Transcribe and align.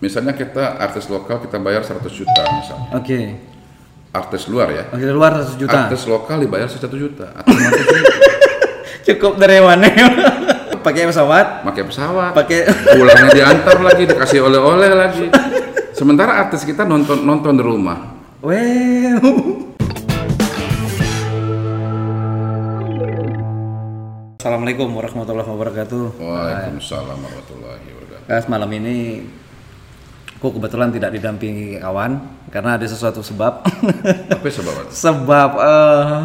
Misalnya 0.00 0.32
kita 0.32 0.80
artis 0.80 1.12
lokal 1.12 1.44
kita 1.44 1.60
bayar 1.60 1.84
100 1.84 2.00
juta 2.08 2.42
misalnya. 2.56 2.88
Oke. 2.96 3.36
Artis 4.16 4.48
luar 4.48 4.72
ya. 4.72 4.88
Oke, 4.88 5.04
luar 5.12 5.44
100 5.44 5.60
juta. 5.60 5.76
Artis 5.76 6.08
lokal 6.08 6.40
dibayar 6.40 6.64
1 6.64 6.80
juta. 6.96 7.28
Cukup 9.06 9.36
dari 9.36 9.60
mana? 9.60 9.84
Pakai 10.80 11.04
pesawat, 11.04 11.60
pakai 11.60 11.84
pesawat. 11.84 12.32
pakai 12.32 12.64
Pulangnya 12.96 13.28
diantar 13.36 13.84
lagi, 13.84 14.08
dikasih 14.08 14.48
oleh-oleh 14.48 14.88
lagi. 14.96 15.28
Sementara 15.92 16.40
artis 16.40 16.64
kita 16.64 16.88
nonton 16.88 17.20
nonton 17.20 17.52
di 17.52 17.60
rumah. 17.60 18.00
Wow. 18.40 19.20
Assalamualaikum 24.40 24.88
warahmatullahi 24.88 25.44
wabarakatuh. 25.52 26.16
Waalaikumsalam 26.16 27.18
warahmatullahi 27.20 27.84
wabarakatuh. 27.92 28.24
Guys, 28.24 28.48
malam 28.48 28.72
ini 28.72 29.28
aku 30.40 30.56
kebetulan 30.56 30.88
tidak 30.88 31.12
didampingi 31.12 31.76
kawan 31.84 32.16
karena 32.48 32.80
ada 32.80 32.86
sesuatu 32.88 33.20
sebab. 33.20 33.60
Apa 34.40 34.48
sebab? 34.48 34.88
sebab 34.88 35.50
eh 35.60 36.18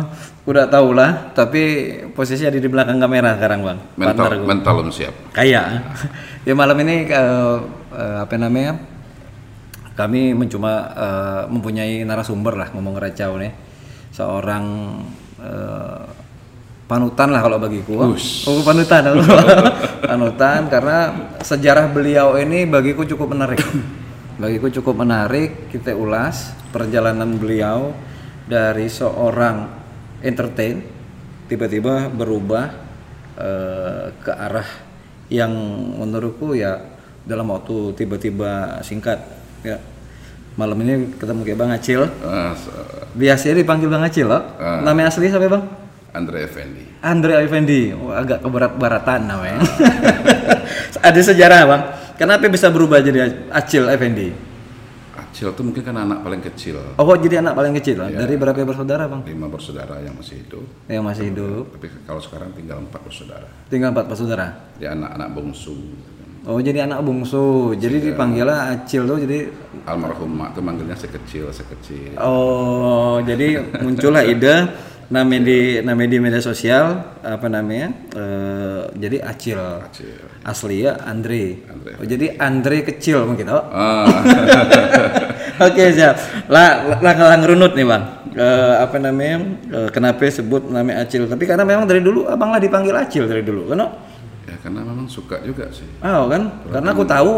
udah 0.48 0.72
tahu 0.72 0.96
lah, 0.96 1.36
tapi 1.36 1.92
posisi 2.16 2.48
ada 2.48 2.56
di 2.56 2.70
belakang 2.72 2.96
kamera 2.96 3.36
sekarang, 3.36 3.60
Bang. 3.66 3.80
Mental 4.00 4.40
mental 4.40 4.74
belum 4.80 4.94
siap. 4.96 5.36
Kayak. 5.36 5.84
ya 6.48 6.56
malam 6.56 6.80
ini 6.80 7.12
eh, 7.12 7.58
apa 8.24 8.40
namanya? 8.40 8.80
Kami 10.00 10.32
mencoba 10.32 10.72
eh, 10.96 11.44
mempunyai 11.52 12.08
narasumber 12.08 12.56
lah 12.56 12.68
ngomong 12.72 12.96
racau 12.96 13.36
nih. 13.36 13.52
Seorang 14.16 14.64
eh, 15.44 16.04
panutan 16.88 17.36
lah 17.36 17.42
kalau 17.44 17.60
bagiku. 17.60 18.16
Ush. 18.16 18.48
Oh, 18.48 18.64
panutan. 18.64 19.02
panutan 20.10 20.72
karena 20.72 20.98
sejarah 21.44 21.92
beliau 21.92 22.40
ini 22.40 22.64
bagiku 22.64 23.04
cukup 23.04 23.34
menarik. 23.36 23.60
Bagiku 24.36 24.68
cukup 24.70 25.02
menarik 25.02 25.72
kita 25.72 25.96
ulas 25.96 26.52
perjalanan 26.70 27.36
beliau 27.36 27.96
dari 28.46 28.86
seorang 28.86 29.72
entertain 30.20 30.84
tiba-tiba 31.46 32.10
berubah 32.10 32.66
eh, 33.36 34.12
ke 34.16 34.32
arah 34.32 34.68
yang 35.28 35.52
menurutku 35.98 36.54
ya 36.54 36.78
dalam 37.26 37.50
waktu 37.50 37.96
tiba-tiba 37.96 38.80
singkat 38.82 39.18
ya. 39.64 39.78
Malam 40.56 40.80
ini 40.82 41.12
ketemu 41.20 41.44
kayak 41.44 41.60
Bang 41.60 41.68
Acil. 41.68 42.08
Ah, 42.24 42.56
se- 42.56 42.72
biasanya 43.12 43.60
dipanggil 43.60 43.92
Bang 43.92 44.08
Acil 44.08 44.24
loh 44.24 44.40
Ah. 44.56 44.80
namanya 44.80 45.12
asli 45.12 45.28
siapa 45.28 45.52
Bang? 45.52 45.68
Andre 46.16 46.48
Effendi. 46.48 46.84
Andre 47.04 47.44
Effendi. 47.44 47.92
Oh, 47.92 48.16
agak 48.16 48.40
keberat-baratan 48.40 49.20
namanya. 49.28 49.60
Ada 51.08 51.20
sejarah 51.22 51.62
Bang 51.68 51.84
kenapa 52.16 52.48
bisa 52.48 52.68
berubah 52.68 53.00
jadi 53.00 53.20
Acil 53.50 53.88
Effendi? 53.88 54.32
Acil 55.16 55.52
tuh 55.52 55.64
mungkin 55.64 55.80
kan 55.80 55.96
anak 55.96 56.20
paling 56.22 56.40
kecil. 56.42 56.80
Oh 56.96 57.16
jadi 57.16 57.40
anak 57.40 57.54
paling 57.54 57.74
kecil 57.74 58.00
Iya. 58.02 58.24
dari 58.24 58.36
berapa 58.36 58.56
bersaudara 58.58 59.04
Bang? 59.06 59.24
Lima 59.24 59.48
bersaudara 59.48 60.00
yang 60.00 60.16
masih 60.16 60.40
hidup. 60.40 60.64
yang 60.88 61.04
masih 61.04 61.28
hidup 61.28 61.64
Tapi 61.72 61.88
kalau 62.04 62.20
sekarang 62.20 62.50
tinggal 62.52 62.80
empat 62.80 63.02
bersaudara. 63.02 63.48
tinggal 63.68 63.92
empat 63.92 64.06
bersaudara 64.06 64.48
Dia 64.76 64.92
anak-anak 64.92 65.30
bungsu. 65.32 65.76
Oh 66.46 66.62
jadi 66.62 66.86
anak 66.86 67.02
bungsu, 67.02 67.74
jadi 67.74 67.98
dipanggilnya 68.06 68.78
Acil 68.78 69.02
tuh 69.04 69.18
jadi 69.18 69.50
Almarhum 69.84 70.30
mak 70.30 70.54
tuh 70.54 70.62
manggilnya 70.62 70.94
sekecil 70.94 71.50
sekecil. 71.50 72.14
oh 72.16 73.18
jadi 73.20 73.66
muncullah 73.76 74.22
ide 74.30 74.70
nama 75.06 75.36
di 75.36 75.82
nama 75.82 76.02
di 76.02 76.18
media 76.18 76.38
sosial 76.40 77.02
apa 77.20 77.46
namanya 77.46 77.90
eh, 78.14 78.82
jadi 78.94 79.26
Acil 79.26 79.58
Acil. 79.58 80.22
Asli 80.46 80.86
ya 80.86 80.94
Andre. 81.02 81.66
Andre. 81.66 81.92
Oh, 81.98 82.06
jadi 82.06 82.38
Andre 82.38 82.86
kecil 82.86 83.26
mungkin 83.26 83.50
oh. 83.50 83.66
Ah, 83.74 84.06
Oke 85.66 85.90
siap. 85.90 86.46
Lah 86.54 87.02
lah 87.02 87.14
lang 87.18 87.42
runut 87.42 87.74
nih 87.74 87.86
bang. 87.88 88.04
Eh, 88.36 88.76
apa 88.84 89.00
namanya? 89.00 89.38
eh, 89.72 89.90
kenapa 89.90 90.28
sebut 90.28 90.68
namanya 90.68 91.08
Acil? 91.08 91.26
Tapi 91.26 91.48
karena 91.48 91.64
memang 91.64 91.88
dari 91.88 92.04
dulu 92.04 92.28
abang 92.28 92.52
lah 92.52 92.60
dipanggil 92.60 92.92
Acil 92.92 93.32
dari 93.32 93.42
dulu, 93.42 93.72
kan? 93.72 93.80
oh? 93.80 93.92
ya 94.46 94.54
karena 94.62 94.86
memang 94.86 95.08
suka 95.10 95.42
juga 95.42 95.72
sih. 95.74 95.88
Oh 96.06 96.30
kan? 96.30 96.62
Karena 96.70 96.92
aku 96.94 97.08
tahu 97.08 97.34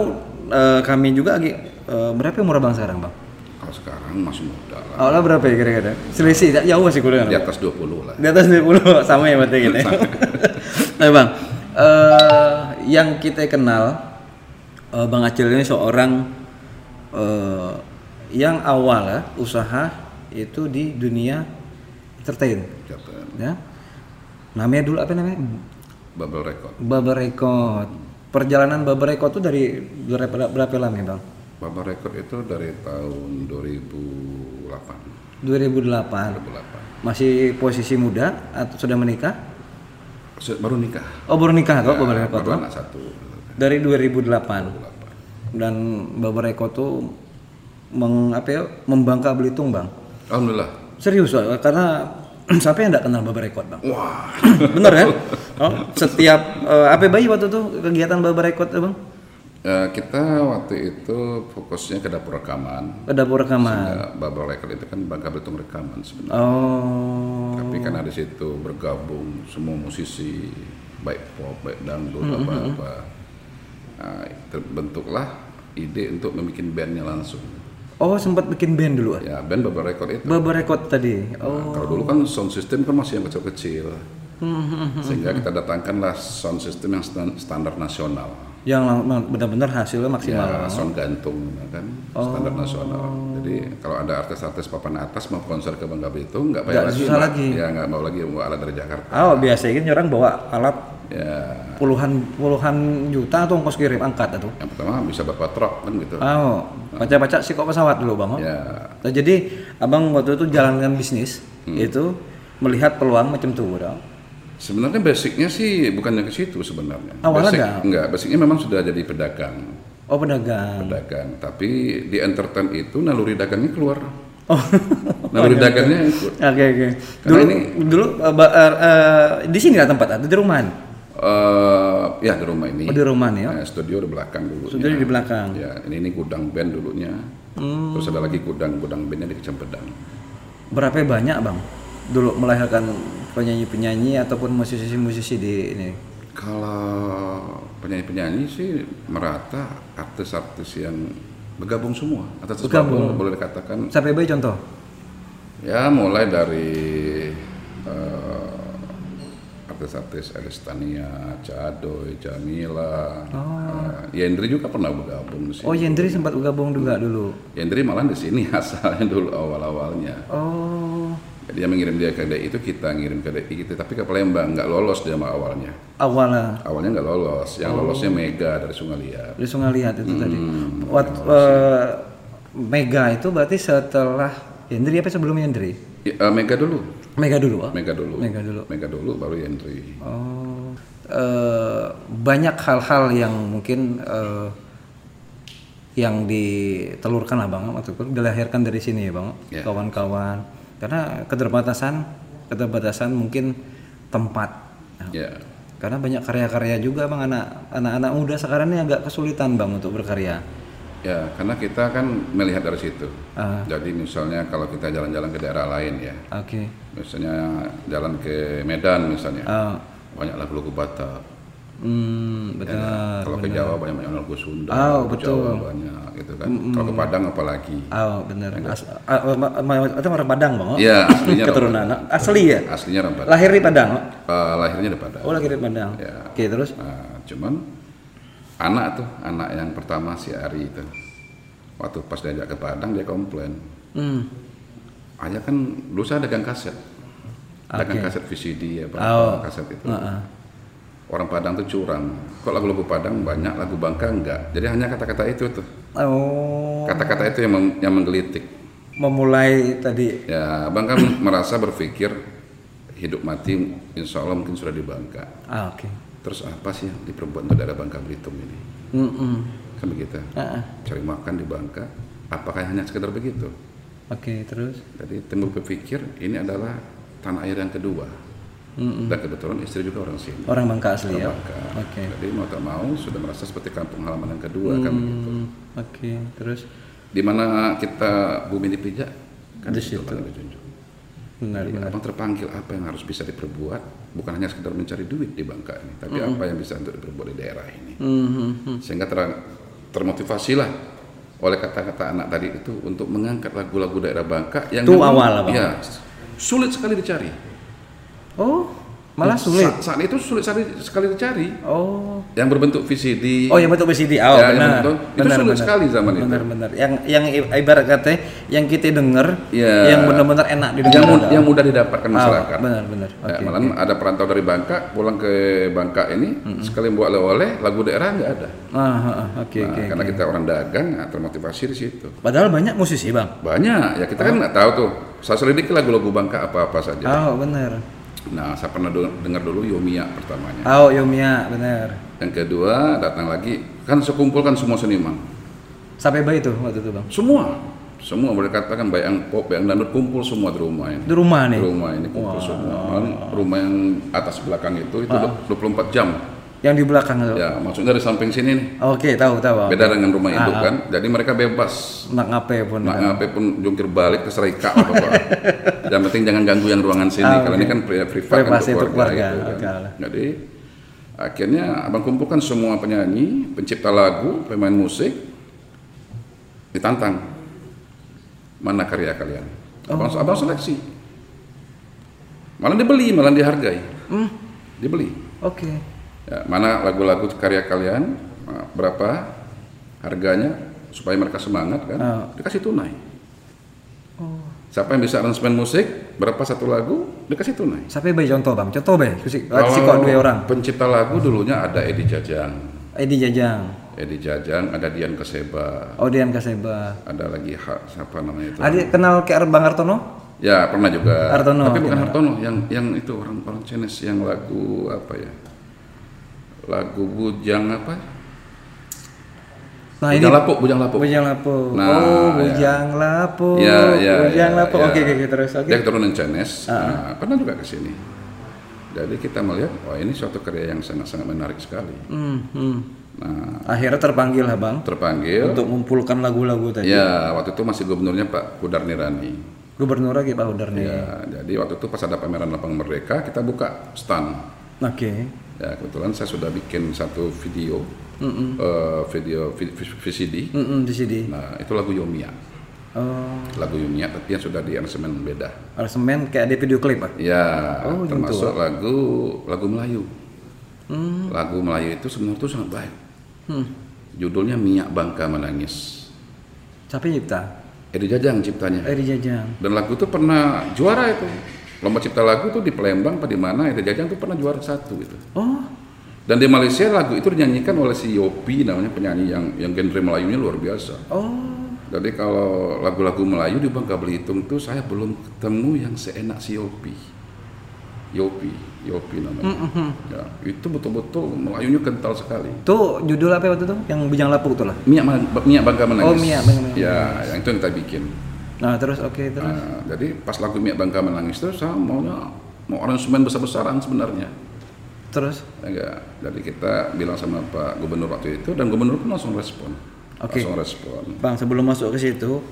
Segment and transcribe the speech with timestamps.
[0.51, 3.13] eh, kami juga lagi eh, berapa umur abang sekarang bang?
[3.62, 4.96] Kalau sekarang masih muda lah.
[4.97, 5.94] Oh lah berapa ya kira-kira?
[6.12, 7.29] Selisih jauh sih kurang.
[7.29, 8.16] Di atas 20 lah.
[8.17, 8.66] Di atas 20
[9.09, 9.78] sama ya berarti gitu.
[10.97, 11.28] nah bang,
[12.87, 13.99] yang kita kenal
[14.95, 16.11] eh, bang Acil ini seorang
[17.11, 17.73] eh,
[18.31, 19.91] yang awal ya usaha
[20.31, 21.43] itu di dunia
[22.19, 23.23] entertain, Jatuh.
[23.39, 23.55] ya.
[24.55, 25.39] Namanya dulu apa namanya?
[26.17, 26.73] Bubble record.
[26.81, 27.89] Bubble Record.
[28.33, 31.21] Perjalanan Bubble Record itu dari berapa, berapa lama ya bang?
[31.57, 35.41] Bubble record itu dari tahun 2008.
[35.41, 35.41] 2008.
[35.41, 37.01] 2008.
[37.01, 39.33] Masih posisi muda atau sudah menikah?
[40.37, 41.01] Baru nikah.
[41.25, 42.53] Oh baru nikah kok Ya, Record baru tuh?
[42.55, 43.01] anak satu.
[43.53, 45.57] dari 2008 2008.
[45.57, 45.73] dan
[46.15, 46.91] Bubble Record tuh
[47.89, 49.87] meng, apa ya, membangka Belitung bang
[50.27, 50.69] Alhamdulillah.
[50.97, 52.05] serius Pak, karena
[52.61, 54.29] siapa yang tidak kenal Bubble Record bang Wah.
[54.75, 55.07] bener kan
[55.63, 58.95] oh, setiap eh, apa bayi waktu itu kegiatan Record tuh bang
[59.65, 61.17] Ya, kita waktu itu
[61.51, 63.03] fokusnya ke dapur rekaman.
[63.03, 66.39] ke dapur rekaman Ya, Bubble record itu kan Bangka Belitung rekaman sebenarnya.
[66.39, 67.16] oh
[67.77, 70.49] Tapi karena di situ bergabung semua musisi
[70.97, 72.93] baik pop, baik dangdut, Hmm, apa-apa.
[73.97, 75.27] Nah, terbentuklah
[75.73, 77.45] ide untuk membuat bandnya langsung.
[77.97, 80.25] oh sempat bikin band dulu Ya, band Bubble Record itu.
[80.25, 83.93] Bubble Record tadi oh Nah, kalau dulu kan sound system kan masih yang kecil-kecil.
[84.99, 88.33] Sehingga kita datangkanlah sound system yang stan- standar nasional.
[88.67, 88.83] Yang
[89.31, 93.07] benar-benar hasilnya maksimal Ya, sound gantung kan, standar nasional.
[93.39, 97.00] Jadi kalau ada artis-artis papan atas mau konser ke Bangka Belitung nggak bayar lagi.
[97.00, 97.47] susah lagi.
[97.55, 99.07] Ya nggak mau lagi bawa alat dari Jakarta.
[99.07, 102.75] oh biasanya kan orang bawa alat Ya, puluhan puluhan
[103.07, 106.16] juta atau ongkos kirim angkat atau yang pertama bisa bawa truk kan gitu.
[106.19, 108.31] Oh, baca-baca sih kok pesawat dulu bang.
[108.35, 108.39] oh.
[108.44, 108.59] Ya,
[108.99, 109.35] Nah, jadi
[109.79, 111.79] abang waktu itu jalankan bisnis Hmm.
[111.79, 112.11] itu
[112.59, 113.95] melihat peluang macam tuh, dong.
[114.57, 117.18] Sebenarnya basicnya sih bukannya ke situ sebenarnya.
[117.22, 117.75] Awalnya Basic, nggak?
[117.84, 119.56] enggak, basicnya memang sudah jadi pedagang.
[120.06, 120.84] Oh pedagang.
[120.84, 121.68] Pedagang, tapi
[122.06, 123.99] di entertain itu naluri dagangnya keluar.
[124.47, 124.55] Oh,
[125.29, 126.40] Naluri dagangnya ikut.
[126.40, 126.87] oke oke.
[127.20, 130.64] Karena Dulu ini- dulu ba- eh, eh, di sini lah tempat atau di rumah?
[131.11, 132.87] Eh, ya di rumah ini.
[132.87, 133.52] Oh di rumah nih, ya.
[133.52, 134.72] Nah, studio di belakang dulu.
[134.72, 135.52] Sudah di belakang.
[135.52, 135.59] Hmm.
[135.59, 137.11] Ya, ini ini gudang band dulunya.
[137.59, 139.84] Terus ada lagi gudang gudang bandnya di Kecampedan.
[140.70, 141.58] Berapa banyak bang?
[142.08, 142.87] Dulu melahirkan
[143.37, 145.89] penyanyi-penyanyi ataupun musisi-musisi di ini.
[146.34, 150.97] Kalau penyanyi-penyanyi sih merata artis-artis yang
[151.55, 152.25] bergabung semua.
[152.41, 153.13] Artis Bergabung.
[153.13, 154.57] bergabung boleh dikatakan Sampai bayi contoh.
[155.61, 156.69] ya mulai dari
[157.85, 158.49] eh,
[159.67, 161.05] artis-artis Elistania,
[161.41, 164.09] Cadoy, Jamila, Oh.
[164.13, 165.66] eh, Yendri juga pernah bergabung sini.
[165.66, 167.33] Oh, Yendri sempat gabung juga dulu.
[167.53, 170.29] Yendri malah di sini asalnya dulu awal-awalnya.
[170.29, 170.97] Oh,
[171.47, 174.67] Yang mengirim dia ke DI itu kita ngirim ke DI kita, tapi ke Palembang nggak
[174.67, 175.72] lolos dia sama awalnya.
[175.97, 179.34] awalnya Awalnya nggak lolos, yang lolosnya Mega dari Sungai Liat.
[179.34, 180.35] di Sungai Liat itu tadi.
[180.35, 181.85] Hmm, Wat, eh,
[182.53, 184.34] Mega itu berarti setelah
[184.67, 185.72] Yendri apa sebelum Yendri?
[186.03, 186.84] Ya, eh, Mega dulu,
[187.16, 187.55] Mega dulu.
[187.61, 187.72] oh?
[187.72, 188.61] Mega dulu, Mega dulu.
[188.67, 190.03] Mega dulu baru Yendri.
[190.03, 190.76] Oh,
[191.08, 194.47] eh, banyak hal-hal yang mungkin eh,
[195.96, 199.64] yang ditelurkan lah bang, itu dilahirkan dari sini ya bang, Ya.
[199.64, 200.56] kawan-kawan.
[200.78, 201.94] Karena keterbatasan,
[202.47, 203.58] keterbatasan mungkin
[204.08, 204.50] tempat.
[205.02, 205.29] Nah, Ya,
[205.78, 210.41] Karena banyak karya-karya juga bang, anak anak-anak muda sekarang ini agak kesulitan bang untuk berkarya.
[211.06, 213.06] ya karena kita kan melihat dari situ.
[213.38, 213.62] Ah.
[213.70, 216.66] Jadi misalnya kalau kita jalan-jalan ke daerah lain ya, Oke.
[216.97, 219.78] misalnya jalan ke Medan misalnya, Ah,
[220.18, 221.22] banyak lagu-lagu Batak.
[221.79, 223.22] Hmm, benar.
[223.22, 225.38] Kalau ke Jawa banyak banyak lagu Sunda, Oh, betul.
[225.38, 226.47] Jawa banyak gitu kan.
[226.50, 227.78] Kalau ke Padang apalagi.
[227.90, 228.52] Oh, benar.
[228.66, 230.70] As, itu orang Padang bang.
[230.74, 230.78] oh?
[230.78, 232.59] Iya, aslinya Keturunan asli ya.
[232.68, 233.32] aslinya orang Padang.
[233.32, 233.88] Lahir di Padang.
[233.94, 234.02] oh?
[234.26, 235.22] Eh, lahirnya di Padang.
[235.22, 235.90] Oh, lahir di Padang.
[236.02, 236.16] Ya.
[236.28, 236.70] Oke, terus?
[236.74, 237.53] Nah, cuman
[238.58, 240.84] anak tuh, anak yang pertama si Ari itu.
[241.78, 243.53] Waktu pas diajak ke Padang dia komplain.
[243.94, 244.26] Hmm.
[245.18, 245.53] Ayah kan
[245.94, 246.74] dulu saya dagang kaset.
[247.68, 248.97] Dagang kaset VCD ya, Pak.
[249.02, 249.38] Oh.
[249.41, 249.85] kaset itu.
[249.85, 250.18] Heeh.
[251.07, 252.11] Orang Padang tuh curang.
[252.43, 254.51] Kok lagu-lagu Padang banyak, lagu Bangka enggak.
[254.51, 255.63] Jadi hanya kata-kata itu tuh.
[255.95, 258.43] Oh, Kata-kata itu yang mem- yang menggelitik.
[258.98, 260.25] memulai tadi.
[260.25, 262.09] Ya, Abang kan merasa berpikir
[262.98, 263.53] hidup mati
[263.93, 265.21] insya Allah mungkin sudah di Bangka.
[265.45, 265.86] Ah, oke.
[266.25, 268.57] Terus apa sih yang diperbuat untuk daerah Bangka Belitung ini?
[268.91, 269.36] Mm-mm.
[269.77, 270.17] Kan begitu.
[270.33, 270.62] Ah, ah.
[270.81, 271.86] Cari makan di Bangka.
[272.27, 273.48] Apakah hanya sekedar begitu?
[274.09, 274.81] Oke, terus?
[274.98, 276.74] Jadi timbul berpikir ini adalah
[277.21, 278.09] tanah air yang kedua.
[278.77, 279.10] Mm-mm.
[279.10, 280.46] Dan kebetulan istri juga orang sini.
[280.46, 281.27] Orang Bangka asli ya.
[281.27, 281.58] Orang Bangka.
[281.82, 282.01] Oke.
[282.13, 285.29] Jadi mau tak mau sudah merasa seperti kampung halaman yang kedua kan begitu.
[285.34, 286.60] Hmm, Oke, terus?
[287.10, 288.12] Di mana kita
[288.48, 289.10] bumi dipijak
[289.65, 290.65] kan Di situ dijunjung.
[291.38, 291.89] Benar, Jadi benar.
[291.89, 293.82] abang terpanggil apa yang harus bisa diperbuat
[294.13, 297.36] bukan hanya sekedar mencari duit di Bangka ini, tapi apa yang bisa untuk diperbuat di
[297.38, 297.94] daerah ini.
[297.98, 298.82] Mhm.
[298.82, 299.38] Sehingga ter-
[299.94, 300.70] termotivasilah
[301.38, 305.77] oleh kata-kata anak tadi itu untuk mengangkat lagu-lagu daerah Bangka yang Itu awal, ya,
[306.38, 307.29] sulit sekali dicari.
[308.38, 308.66] Oh,
[309.17, 309.65] malah sulit.
[309.81, 311.50] Sa- saat itu sulit sekali, sekali dicari.
[311.65, 312.22] Oh.
[312.38, 313.50] Yang berbentuk VCD.
[313.50, 314.22] Oh, yang bentuk VCD.
[314.22, 314.69] Oh, Ya, yang benar.
[314.77, 316.22] bentuk- itu sulit sekali zaman itu.
[316.24, 318.13] benar, Benar, Yang yang i- ibarat kata
[318.48, 319.89] yang kita dengar Ya.
[319.89, 320.93] yang benar-benar enak didengar.
[320.93, 322.58] yang, mud- yang mudah didapatkan Oh, masyarakat.
[322.62, 323.10] benar, benar.
[323.10, 323.41] Ya, Oke.
[323.41, 325.34] malah ada perantau dari Bangka pulang ke
[325.74, 326.29] Bangka ini
[326.62, 328.48] sekali buat oleh-oleh lagu daerah nggak ada.
[328.69, 329.81] Ah, ah, ah, oke, Nah, oke.
[329.88, 330.12] karena oke.
[330.13, 332.08] kita orang dagang nah, termotivasi di situ.
[332.22, 333.41] Padahal banyak musisi, Bang.
[333.41, 334.89] Banyak ya kita kan nggak tahu tuh.
[335.17, 337.01] Saya selidiki lagu-lagu Bangka apa-apa saja.
[337.25, 337.97] Oh, benar.
[338.34, 340.63] Nah, saya pernah dengar dulu Yomia pertamanya.
[340.68, 341.96] Oh, Yomia, benar.
[342.18, 345.15] Yang kedua datang lagi kan sekumpul kan semua seniman.
[345.98, 347.06] Sampai bayi itu waktu itu, Bang.
[347.10, 347.58] Semua,
[347.98, 351.01] semua boleh katakan baik yang pop, yang dangdut kumpul semua di rumah ini.
[351.06, 351.60] Di rumah Di nih.
[351.65, 352.77] rumah ini kumpul semua.
[352.94, 353.75] Malah rumah yang
[354.13, 355.15] atas belakang itu itu
[355.50, 356.37] 24 jam.
[356.57, 357.38] Yang di belakang itu.
[357.38, 358.67] Ya, maksudnya dari samping sini nih.
[358.81, 359.55] Oke, tahu, tahu.
[359.57, 359.69] Bang.
[359.69, 360.75] Beda dengan rumah induk Ah, kan.
[360.89, 361.74] Jadi mereka bebas.
[362.09, 362.81] Nak ngapain pun.
[362.81, 363.01] Nak kan.
[363.05, 365.09] ngapain pun jungkir balik ke serika apa apa.
[365.88, 367.29] Yang penting jangan ganggu yang ruangan sini.
[367.29, 367.62] Ah, Kalau oke.
[367.62, 369.13] ini kan pri- privat kan Privasi untuk untuk keluarga.
[369.13, 369.77] keluarga, gitu kan.
[369.77, 370.01] oke.
[370.01, 370.25] Jadi
[371.15, 375.13] akhirnya abang kumpulkan semua penyanyi, pencipta lagu, pemain musik,
[376.69, 377.21] ditantang
[378.57, 379.45] mana karya kalian.
[379.85, 380.17] Abang, Oh.
[380.17, 380.73] abang seleksi.
[382.57, 383.77] Malah dibeli, malah dihargai.
[384.09, 384.27] Hmm,
[384.81, 385.13] Dibeli.
[385.39, 385.96] oke.
[386.27, 388.19] Ya, mana lagu-lagu karya kalian,
[388.75, 389.31] berapa
[390.03, 390.60] harganya
[390.91, 392.00] supaya mereka semangat kan?
[392.00, 392.24] Ah.
[392.36, 392.91] Dikasih tunai.
[394.19, 394.43] Oh.
[394.67, 395.88] Siapa yang bisa aransemen musik,
[396.19, 397.88] berapa satu lagu, dikasih tunai.
[397.88, 398.69] Sampai bayi contoh, Bang.
[398.75, 399.15] Contoh, Bay.
[399.24, 400.38] Si, kok dua orang.
[400.43, 402.51] Pencipta lagu dulunya ada Edi Jajang.
[403.00, 403.88] Edi Jajang.
[403.98, 407.01] Edi Jajang, ada Dian Keseba, Odian Kaseba.
[407.01, 408.60] ada lagi ha, siapa namanya itu?
[408.62, 409.96] Adik kenal ke Bang Artono?
[410.38, 411.34] Ya pernah juga.
[411.34, 411.98] Hartono, Tapi bukan.
[412.05, 415.31] Hartono, yang yang itu orang orang Chinese yang lagu apa ya?
[416.67, 417.95] Lagu Bujang apa?
[419.97, 421.00] Nah, Bujang Lapuk, Bujang Lapuk.
[421.01, 421.74] Bujang Lapuk.
[421.74, 422.29] Nah, oh, ya.
[422.38, 423.57] Bujang Lapuk.
[423.57, 424.77] Ya, ya, Bujang ya, Lapuk.
[424.77, 424.88] ya.
[424.88, 425.51] Oke, oke, terus.
[425.57, 425.69] Oke.
[425.74, 426.77] Dia keturunan Chinese, Ah.
[426.77, 427.89] nah, pernah juga ke sini.
[428.93, 431.93] Jadi kita melihat, wah ini suatu karya yang sangat-sangat menarik sekali.
[432.09, 432.77] Hmm, hmm.
[433.17, 434.86] Nah, Akhirnya terpanggil lah, Bang.
[434.86, 435.50] terpanggil.
[435.50, 436.93] Untuk mengumpulkan lagu-lagu tadi.
[436.93, 439.33] Ya, waktu itu masih gubernurnya Pak Kudar Nirani.
[439.77, 440.86] Gubernur lagi Pak Udar nih.
[440.86, 441.01] Ya,
[441.38, 444.33] jadi waktu itu pas ada pameran Lapang Merdeka, kita buka stand.
[444.81, 445.29] Oke.
[445.57, 447.81] Ya, kebetulan saya sudah bikin satu video,
[448.17, 448.55] Mm-mm.
[448.55, 450.35] eh, video vi- vi- VCD.
[450.53, 451.19] Mm-mm, di sini.
[451.25, 452.29] Nah, itu lagu Yomia.
[452.93, 455.49] Oh, lagu Yumia tapi yang sudah di aransemen beda.
[455.73, 457.11] aransemen kayak ada video klip ah?
[457.15, 457.45] Ya,
[457.85, 458.09] Oh, gitu.
[458.09, 458.97] termasuk lagu
[459.45, 460.01] lagu Melayu.
[460.87, 461.29] Hmm.
[461.29, 462.93] Lagu Melayu itu sebenarnya itu sangat baik.
[463.49, 463.65] Hmm.
[464.15, 466.09] Judulnya Minyak Bangka Menangis.
[466.87, 467.41] Siapa cipta?
[467.93, 468.81] Edi Jajang ciptanya.
[468.83, 469.45] Eri Jajang.
[469.61, 471.27] Dan lagu itu pernah juara itu.
[471.77, 474.98] Lomba cipta lagu tuh di Palembang apa di mana Edi Jajang tuh pernah juara satu
[474.98, 475.13] gitu.
[475.34, 475.62] Oh,
[476.25, 480.36] Dan di Malaysia lagu itu dinyanyikan oleh si Yopi namanya penyanyi yang yang genre Melayunya
[480.36, 481.07] luar biasa.
[481.07, 481.38] oh,
[481.88, 486.91] Jadi kalau lagu-lagu Melayu di Bangka Belitung tuh saya belum ketemu yang seenak si Yopi.
[488.07, 488.51] Yopi,
[488.84, 489.55] Yopi namanya.
[490.07, 492.50] Ya, itu betul-betul Melayunya kental sekali.
[492.63, 493.75] tuh judul apa waktu itu?
[493.86, 494.75] Yang Bujang Lapuk tuh lah.
[494.84, 495.05] Minyak,
[495.43, 496.07] minyak Bangka menangis.
[496.07, 496.81] Oh, Minyak Bangka Menangis.
[496.81, 498.03] Ya, yang itu yang kita bikin.
[498.57, 499.45] Nah terus oke terus.
[499.45, 502.33] Nah, jadi pas lagu Minyak Bangka menangis itu saya maunya
[502.67, 504.27] mau aransemen besar-besaran sebenarnya.
[505.07, 506.03] Terus, Enggak.
[506.19, 509.71] Jadi kita bilang sama Pak Gubernur waktu itu dan Gubernur pun langsung respon.
[510.19, 510.41] Oke.
[510.41, 511.03] Langsung respon.
[511.21, 512.43] Bang sebelum masuk ke situ,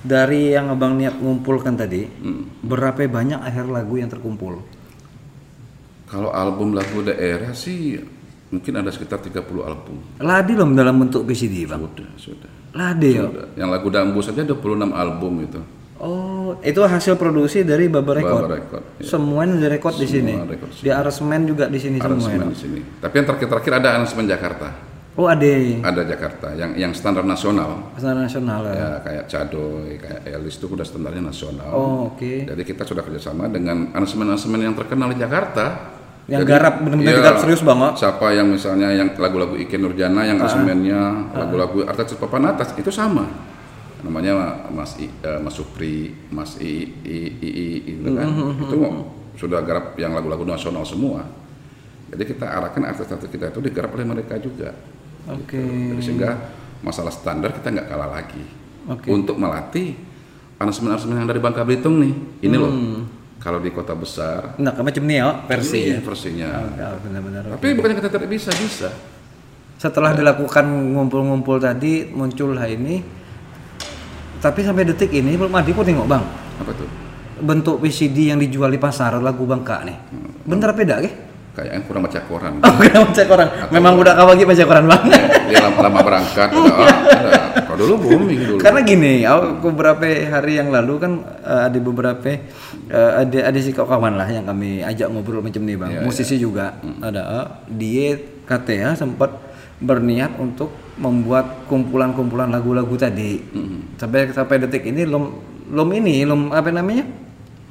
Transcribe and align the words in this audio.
dari 0.00 0.56
yang 0.56 0.72
abang 0.72 0.96
niat 0.96 1.20
ngumpulkan 1.20 1.76
tadi, 1.76 2.08
berapa 2.64 3.04
banyak 3.04 3.42
akhir 3.44 3.68
lagu 3.68 4.00
yang 4.00 4.08
terkumpul? 4.08 4.64
Kalau 6.08 6.32
album 6.32 6.74
lagu 6.74 7.04
daerah 7.04 7.52
sih 7.54 8.00
mungkin 8.50 8.72
ada 8.82 8.90
sekitar 8.90 9.22
30 9.22 9.46
album. 9.62 9.96
Ladi 10.18 10.52
loh 10.58 10.66
dalam 10.74 10.94
bentuk 10.98 11.22
VCD 11.24 11.70
bang. 11.70 11.80
Sudah, 11.80 12.10
sudah. 12.18 12.50
Ladi 12.74 13.10
ya. 13.14 13.26
Yang 13.58 13.68
lagu 13.70 13.88
Dambu 13.90 14.20
saja 14.22 14.42
26 14.42 14.90
album 14.90 15.32
itu. 15.42 15.60
Oh, 16.00 16.56
itu 16.64 16.80
hasil 16.80 17.20
produksi 17.20 17.60
dari 17.60 17.92
Baba 17.92 18.16
Record. 18.16 18.48
Baba 18.48 18.56
Record, 18.56 18.84
ya. 18.98 19.04
Semua 19.04 19.44
yang 19.44 19.60
direkod 19.60 19.94
di 20.00 20.08
sini. 20.08 20.32
Semua 20.32 20.56
Di 20.80 20.88
aransemen 20.88 21.40
juga 21.44 21.68
di 21.68 21.76
sini 21.76 22.00
semua. 22.00 22.24
Ya? 22.24 22.48
di 22.48 22.56
sini. 22.56 22.80
Tapi 23.04 23.14
yang 23.20 23.26
terakhir-terakhir 23.28 23.72
ada 23.84 23.88
aransemen 24.00 24.24
Jakarta. 24.24 24.68
Oh, 25.20 25.28
ada 25.28 25.44
Ada 25.84 26.02
Jakarta 26.08 26.56
yang 26.56 26.72
yang 26.80 26.92
standar 26.96 27.20
nasional. 27.20 27.92
Standar 28.00 28.24
nasional 28.24 28.64
ya. 28.64 28.72
Ya 28.72 28.90
kayak 29.04 29.24
Cadoy, 29.28 30.00
kayak 30.00 30.20
Elis 30.24 30.56
itu 30.56 30.66
udah 30.72 30.86
standarnya 30.88 31.20
nasional. 31.20 31.68
Oh, 31.68 32.16
oke. 32.16 32.48
Jadi 32.48 32.62
kita 32.64 32.88
sudah 32.88 33.04
kerjasama 33.04 33.52
dengan 33.52 33.92
aransemen-aransemen 33.92 34.72
yang 34.72 34.72
terkenal 34.72 35.12
di 35.12 35.20
Jakarta. 35.20 35.99
Yang 36.30 36.46
Jadi, 36.46 36.52
garap 36.54 36.74
benar-benar 36.78 37.10
iya, 37.10 37.18
garap 37.18 37.38
serius 37.42 37.62
banget. 37.66 37.92
Siapa 37.98 38.26
yang 38.30 38.46
misalnya 38.54 38.88
yang 38.94 39.08
lagu-lagu 39.18 39.58
Ike 39.58 39.74
Nurjana 39.74 40.22
yang 40.22 40.38
aransemennya, 40.38 41.34
lagu-lagu 41.34 41.82
artis 41.82 42.14
papan 42.14 42.54
atas 42.54 42.70
itu 42.78 42.86
sama. 42.94 43.26
Namanya 44.06 44.62
Mas 44.70 44.94
I, 45.02 45.10
eh, 45.10 45.40
Mas 45.42 45.58
Supri, 45.58 46.14
Mas 46.30 46.54
I, 46.62 46.86
I, 47.02 47.18
I, 47.34 47.48
I, 47.50 47.66
itu 47.98 48.08
kan. 48.14 48.26
Itu 48.62 48.78
sudah 49.42 49.58
garap 49.66 49.98
yang 49.98 50.14
lagu-lagu 50.14 50.46
nasional 50.46 50.86
semua. 50.86 51.26
Jadi 52.14 52.22
kita 52.22 52.46
arahkan 52.46 52.82
artis-artis 52.86 53.26
kita 53.26 53.50
itu 53.50 53.58
digarap 53.58 53.90
oleh 53.98 54.06
mereka 54.06 54.38
juga. 54.38 54.70
Oke. 55.34 55.58
Jadi 55.58 56.02
sehingga 56.06 56.38
masalah 56.86 57.10
standar 57.10 57.50
kita 57.58 57.74
nggak 57.74 57.88
kalah 57.90 58.10
lagi. 58.22 58.44
Oke. 58.86 59.10
Untuk 59.10 59.34
melatih 59.34 59.98
aransemen-aransemen 60.62 61.26
yang 61.26 61.26
dari 61.26 61.42
Bangka 61.42 61.66
Belitung 61.66 61.98
nih, 61.98 62.14
ini 62.46 62.54
loh. 62.54 62.70
Hmm. 63.40 63.42
Kalau 63.42 63.56
di 63.56 63.72
kota 63.72 63.96
besar, 63.96 64.60
Nah, 64.60 64.76
macam 64.76 65.00
ini 65.00 65.16
ya 65.16 65.32
versi 65.48 65.80
ya. 65.88 65.98
versinya. 66.04 66.48
Ah, 66.76 66.92
benar-benar. 67.00 67.56
Tapi 67.56 67.72
bukannya 67.72 67.96
kita 67.96 68.12
tidak 68.12 68.28
bisa, 68.28 68.52
bisa. 68.52 68.92
Setelah 69.80 70.12
dilakukan 70.12 70.68
ngumpul-ngumpul 70.92 71.56
tadi 71.56 72.04
muncullah 72.04 72.68
ini. 72.68 73.00
Tapi 74.40 74.60
sampai 74.60 74.84
detik 74.84 75.08
ini 75.12 75.40
belum 75.40 75.52
ada 75.52 75.72
pun 75.72 75.84
tengok 75.84 76.04
bang. 76.04 76.24
Apa 76.60 76.72
tuh? 76.72 76.88
Bentuk 77.40 77.80
VCD 77.80 78.28
yang 78.28 78.36
dijual 78.36 78.68
di 78.68 78.76
pasar 78.76 79.16
lagu 79.16 79.48
Bangka 79.48 79.88
nih. 79.88 79.96
Bener 80.44 80.76
beda 80.76 81.00
ke? 81.00 81.10
Kayaknya 81.50 81.80
kurang 81.88 82.02
baca 82.04 82.20
koran. 82.28 82.52
Oh, 82.64 82.76
kena 82.76 82.98
baca 83.04 83.22
koran. 83.24 83.48
Memang 83.72 83.92
udah 83.96 84.12
kau 84.16 84.26
bagi 84.28 84.44
baca 84.44 84.64
koran 84.64 84.84
bang. 84.84 85.02
Dia 85.48 85.58
lama-lama 85.64 86.00
berangkat. 86.04 86.48
udah, 86.56 86.72
oh. 86.76 86.88
Kalau 87.08 87.32
dulu 87.80 87.94
booming 87.96 88.40
dulu. 88.44 88.58
Karena 88.60 88.80
gini, 88.84 89.24
aku 89.24 89.72
beberapa 89.72 90.04
hari 90.04 90.60
yang 90.60 90.68
lalu 90.68 90.94
kan 91.00 91.12
eh, 91.40 91.62
ada 91.72 91.78
beberapa 91.80 92.28
eh, 92.28 92.40
ada 93.16 93.38
ada 93.48 93.58
si 93.58 93.72
kawan 93.72 94.20
lah 94.20 94.28
yang 94.28 94.44
kami 94.44 94.84
ajak 94.84 95.08
ngobrol 95.08 95.40
macam 95.40 95.64
nih 95.64 95.76
bang, 95.80 95.90
Iya, 95.96 96.00
musisi 96.04 96.36
juga 96.36 96.76
ada. 97.00 97.20
eh, 97.24 97.46
dia 97.72 98.08
katanya 98.44 98.92
sempat 98.92 99.32
berniat 99.80 100.36
untuk 100.36 100.68
membuat 101.00 101.64
kumpulan-kumpulan 101.64 102.52
lagu-lagu 102.52 102.92
tadi. 102.94 103.40
Sampai 103.96 104.28
sampai 104.28 104.60
detik 104.60 104.84
ini 104.84 105.08
belum 105.08 105.24
belum 105.72 105.88
ini 105.96 106.28
belum 106.28 106.40
apa 106.52 106.68
namanya 106.68 107.08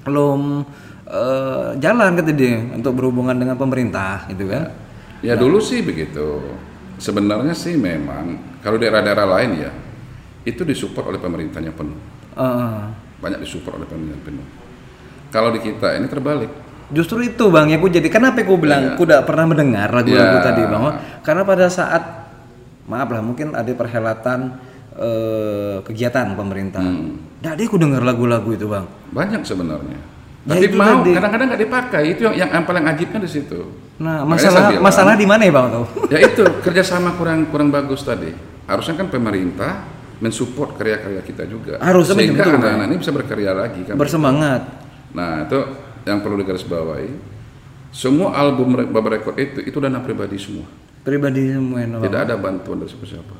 belum 0.10 0.66
eh, 1.06 1.70
jalan 1.78 2.18
kata 2.18 2.32
dia 2.34 2.58
untuk 2.74 2.98
berhubungan 2.98 3.38
dengan 3.38 3.54
pemerintah 3.54 4.26
gitu 4.26 4.50
kan. 4.50 4.74
Ya 5.22 5.38
dulu 5.38 5.62
sih 5.62 5.86
begitu. 5.86 6.42
Sebenarnya 7.00 7.56
sih 7.56 7.78
memang 7.80 8.36
kalau 8.60 8.76
daerah-daerah 8.76 9.28
lain 9.38 9.52
ya 9.68 9.72
itu 10.50 10.62
disupport 10.66 11.14
oleh 11.14 11.20
pemerintahnya 11.22 11.72
penuh. 11.72 11.98
Eh, 12.34 12.82
Banyak 13.20 13.40
disupport 13.44 13.78
oleh 13.78 13.88
pemerintah 13.88 14.22
penuh. 14.26 14.46
Kalau 15.30 15.54
di 15.54 15.60
kita 15.62 15.94
ini 15.96 16.10
terbalik. 16.10 16.52
Justru 16.90 17.22
itu 17.22 17.54
bang, 17.54 17.70
ya 17.70 17.78
aku 17.78 17.86
jadi 17.86 18.10
kenapa 18.10 18.42
aku 18.42 18.58
bilang 18.58 18.98
aku 18.98 19.06
tidak 19.06 19.30
pernah 19.30 19.46
mendengar 19.46 19.94
lagu-lagu 19.94 20.42
Ya. 20.42 20.42
tadi 20.42 20.62
bang? 20.66 20.84
Karena 21.22 21.46
pada 21.46 21.70
saat 21.70 22.04
maaf 22.90 23.06
lah 23.14 23.22
mungkin 23.22 23.54
ada 23.54 23.70
perhelatan 23.70 24.58
eh, 24.98 25.78
kegiatan 25.86 26.34
pemerintah, 26.34 26.82
tidak 26.82 27.52
ada 27.56 27.62
aku 27.62 27.78
dengar 27.78 28.02
lagu-lagu 28.02 28.50
itu 28.50 28.66
bang. 28.66 28.90
Banyak 29.14 29.46
sebenarnya. 29.46 30.02
Ya, 30.50 30.56
Tapi 30.58 30.66
mau 30.74 31.06
kadang-kadang 31.06 31.48
nggak 31.54 31.62
dipakai. 31.62 32.04
Itu 32.18 32.26
yang, 32.26 32.50
yang, 32.50 32.66
paling 32.66 32.82
ajibnya 32.90 33.20
di 33.22 33.30
situ. 33.30 33.60
Nah 34.02 34.26
masalah 34.26 34.74
bilang, 34.74 34.82
masalah 34.82 35.14
di 35.14 35.28
mana 35.30 35.46
ya 35.46 35.54
bang 35.54 35.68
tuh? 35.70 35.86
ya 36.10 36.20
itu 36.26 36.44
kerjasama 36.66 37.14
kurang 37.20 37.46
kurang 37.54 37.70
bagus 37.70 38.02
tadi. 38.02 38.34
Harusnya 38.66 38.98
kan 38.98 39.14
pemerintah 39.14 39.86
mensupport 40.20 40.76
karya-karya 40.76 41.22
kita 41.24 41.44
juga. 41.48 41.80
Harusnya 41.80 42.16
sehingga 42.16 42.44
anak-anak 42.44 42.86
ini 42.92 42.98
bisa 43.00 43.12
berkarya 43.16 43.52
lagi 43.56 43.82
kan. 43.88 43.96
Bersemangat. 43.96 44.62
Nah 45.16 45.48
itu 45.48 45.60
yang 46.08 46.20
perlu 46.24 46.40
digarisbawahi. 46.44 47.12
Semua 47.90 48.38
album 48.38 48.78
Baba 48.94 49.10
Record 49.18 49.40
itu 49.42 49.60
itu 49.66 49.78
dana 49.82 49.98
pribadi 50.04 50.38
semua. 50.38 50.68
Pribadi 51.02 51.50
semua. 51.50 51.82
Tidak 51.82 52.22
ada 52.22 52.36
bantuan 52.38 52.84
dari 52.84 52.92
siapa-siapa. 52.92 53.36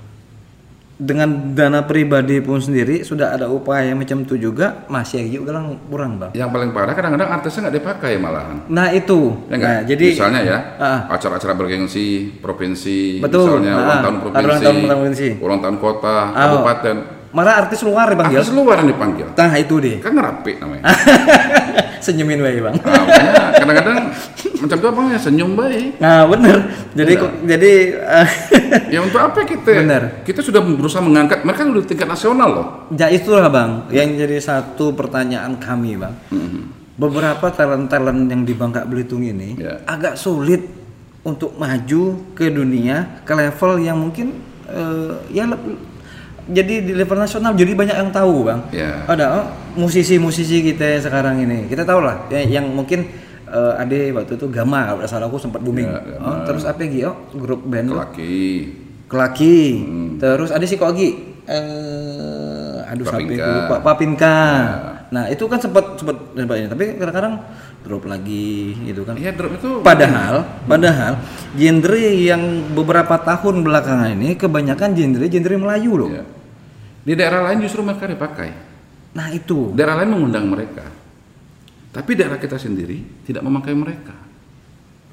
Dengan 1.00 1.56
dana 1.56 1.80
pribadi 1.82 2.44
pun 2.44 2.60
sendiri 2.60 3.08
sudah 3.08 3.32
ada 3.32 3.48
upaya 3.48 3.96
macam 3.96 4.20
itu 4.20 4.36
juga 4.36 4.84
masih 4.86 5.32
juga 5.32 5.56
kurang 5.56 5.68
kurang 5.88 6.12
bang. 6.20 6.32
Yang 6.36 6.50
paling 6.52 6.70
parah 6.70 6.92
kadang-kadang 6.92 7.30
artisnya 7.32 7.62
nggak 7.64 7.78
dipakai 7.80 8.14
malahan. 8.16 8.68
Nah 8.68 8.92
itu, 8.92 9.32
Ya 9.48 9.56
nah, 9.56 9.80
jadi 9.82 10.06
misalnya 10.12 10.42
ya 10.44 10.58
Ah. 10.76 11.00
acara-acara 11.10 11.56
bergengsi 11.56 12.08
provinsi, 12.36 13.24
Betul. 13.24 13.64
misalnya 13.64 13.72
Ah, 13.72 13.80
ulang 13.80 14.00
tahun 14.02 14.12
ada 14.12 14.20
provinsi, 14.20 14.44
ulang 14.44 14.60
tahun 14.60 14.76
provinsi. 14.92 15.28
ulang 15.40 15.60
tahun 15.64 15.78
kota, 15.80 16.18
Ah. 16.28 16.28
kabupaten, 16.38 16.96
malah 17.32 17.54
artis 17.58 17.80
luar 17.80 18.06
dipanggil. 18.10 18.36
artis 18.36 18.52
luar 18.52 18.76
yang 18.78 18.90
dipanggil. 18.92 19.28
Nah 19.32 19.52
itu 19.56 19.76
deh, 19.80 19.98
Kan 20.04 20.12
ngerapi 20.14 20.52
namanya. 20.60 20.84
senyumin 22.00 22.40
bayi 22.40 22.60
bang. 22.60 22.76
Nah, 22.80 23.06
kadang-kadang 23.56 23.98
macam 24.60 24.78
itu 24.78 24.88
apa 24.88 25.02
ya 25.08 25.20
senyum 25.20 25.52
baik. 25.56 25.92
Nah 25.98 26.28
bener, 26.28 26.58
jadi 26.92 27.12
Bener. 27.16 27.22
kok 27.24 27.32
jadi 27.48 27.72
eh, 27.96 28.30
Ya 28.92 29.00
untuk 29.00 29.20
apa 29.20 29.40
kita? 29.44 29.72
Bener. 29.72 30.04
Kita 30.24 30.40
sudah 30.40 30.60
berusaha 30.60 31.00
mengangkat 31.00 31.44
mereka 31.44 31.64
udah 31.64 31.86
tingkat 31.86 32.08
nasional 32.08 32.50
loh. 32.50 32.68
ya 32.92 33.08
itulah 33.08 33.48
bang, 33.48 33.88
yang 33.90 34.16
jadi 34.16 34.38
satu 34.40 34.92
pertanyaan 34.94 35.56
kami 35.58 35.96
bang. 35.96 36.14
Mhm. 36.32 36.62
Beberapa 37.00 37.48
talent-talent 37.50 38.28
yang 38.28 38.44
di 38.44 38.52
Bangka 38.52 38.84
Belitung 38.84 39.24
ini 39.24 39.56
Ya. 39.56 39.80
agak 39.88 40.20
sulit 40.20 40.68
untuk 41.24 41.56
maju 41.56 42.04
ke 42.36 42.52
dunia 42.52 43.24
ke 43.24 43.32
level 43.32 43.80
yang 43.80 43.96
mungkin 43.96 44.36
eh, 44.68 45.16
ya 45.32 45.48
jadi 46.50 46.74
di 46.82 46.92
level 46.98 47.18
nasional 47.22 47.54
jadi 47.54 47.72
banyak 47.78 47.96
yang 47.96 48.12
tahu 48.12 48.50
bang. 48.50 48.60
Ya. 48.74 49.06
Ada 49.06 49.26
oh, 49.38 49.46
musisi-musisi 49.78 50.66
kita 50.66 50.98
sekarang 51.00 51.46
ini 51.46 51.70
kita 51.70 51.86
tahu 51.86 52.02
lah 52.02 52.26
ya, 52.34 52.42
yang 52.42 52.66
mungkin 52.74 53.06
eh, 53.48 53.74
ada 53.78 53.98
waktu 54.18 54.34
itu 54.36 54.46
Gama 54.50 54.80
kalau 54.90 55.00
salah 55.06 55.30
aku 55.30 55.38
sempat 55.38 55.62
booming. 55.62 55.88
Gama. 55.88 56.26
Oh, 56.26 56.36
terus 56.50 56.66
apa 56.66 56.82
lagi 56.82 57.06
oh 57.06 57.16
grup 57.38 57.62
band 57.70 57.94
tuh? 57.94 57.98
Laki. 58.02 58.42
Kelaki. 59.10 59.60
Hmm. 59.86 60.10
Terus 60.18 60.50
ada 60.50 60.66
si 60.66 60.76
Kogi. 60.76 61.10
Eh, 61.50 62.78
aduh 62.94 63.06
sampai 63.10 63.38
Papinka. 63.38 63.54
lupa 63.54 63.76
Papinka. 63.82 64.38
Ya. 64.38 65.00
Nah, 65.10 65.26
itu 65.26 65.50
kan 65.50 65.58
sempat 65.58 65.98
sempat 65.98 66.18
tapi 66.38 66.84
kadang-kadang 67.02 67.42
drop 67.82 68.06
lagi 68.06 68.78
gitu 68.86 69.02
kan. 69.02 69.18
Iya 69.18 69.34
drop 69.34 69.58
itu. 69.58 69.82
Padahal, 69.82 70.46
padahal 70.70 71.18
genre 71.58 72.06
yang 72.14 72.70
beberapa 72.78 73.18
tahun 73.18 73.66
belakangan 73.66 74.14
ini 74.14 74.38
kebanyakan 74.38 74.94
genre 74.94 75.26
genre 75.26 75.56
Melayu 75.58 75.94
loh. 75.98 76.10
Iya. 76.14 76.24
Di 77.10 77.18
daerah 77.18 77.42
lain 77.50 77.66
justru 77.66 77.82
mereka 77.82 78.06
dipakai. 78.06 78.50
Nah 79.18 79.34
itu. 79.34 79.74
Daerah 79.74 79.98
lain 79.98 80.14
mengundang 80.14 80.46
mereka. 80.46 80.86
Tapi 81.90 82.14
daerah 82.14 82.38
kita 82.38 82.62
sendiri 82.62 83.26
tidak 83.26 83.42
memakai 83.42 83.74
mereka. 83.74 84.14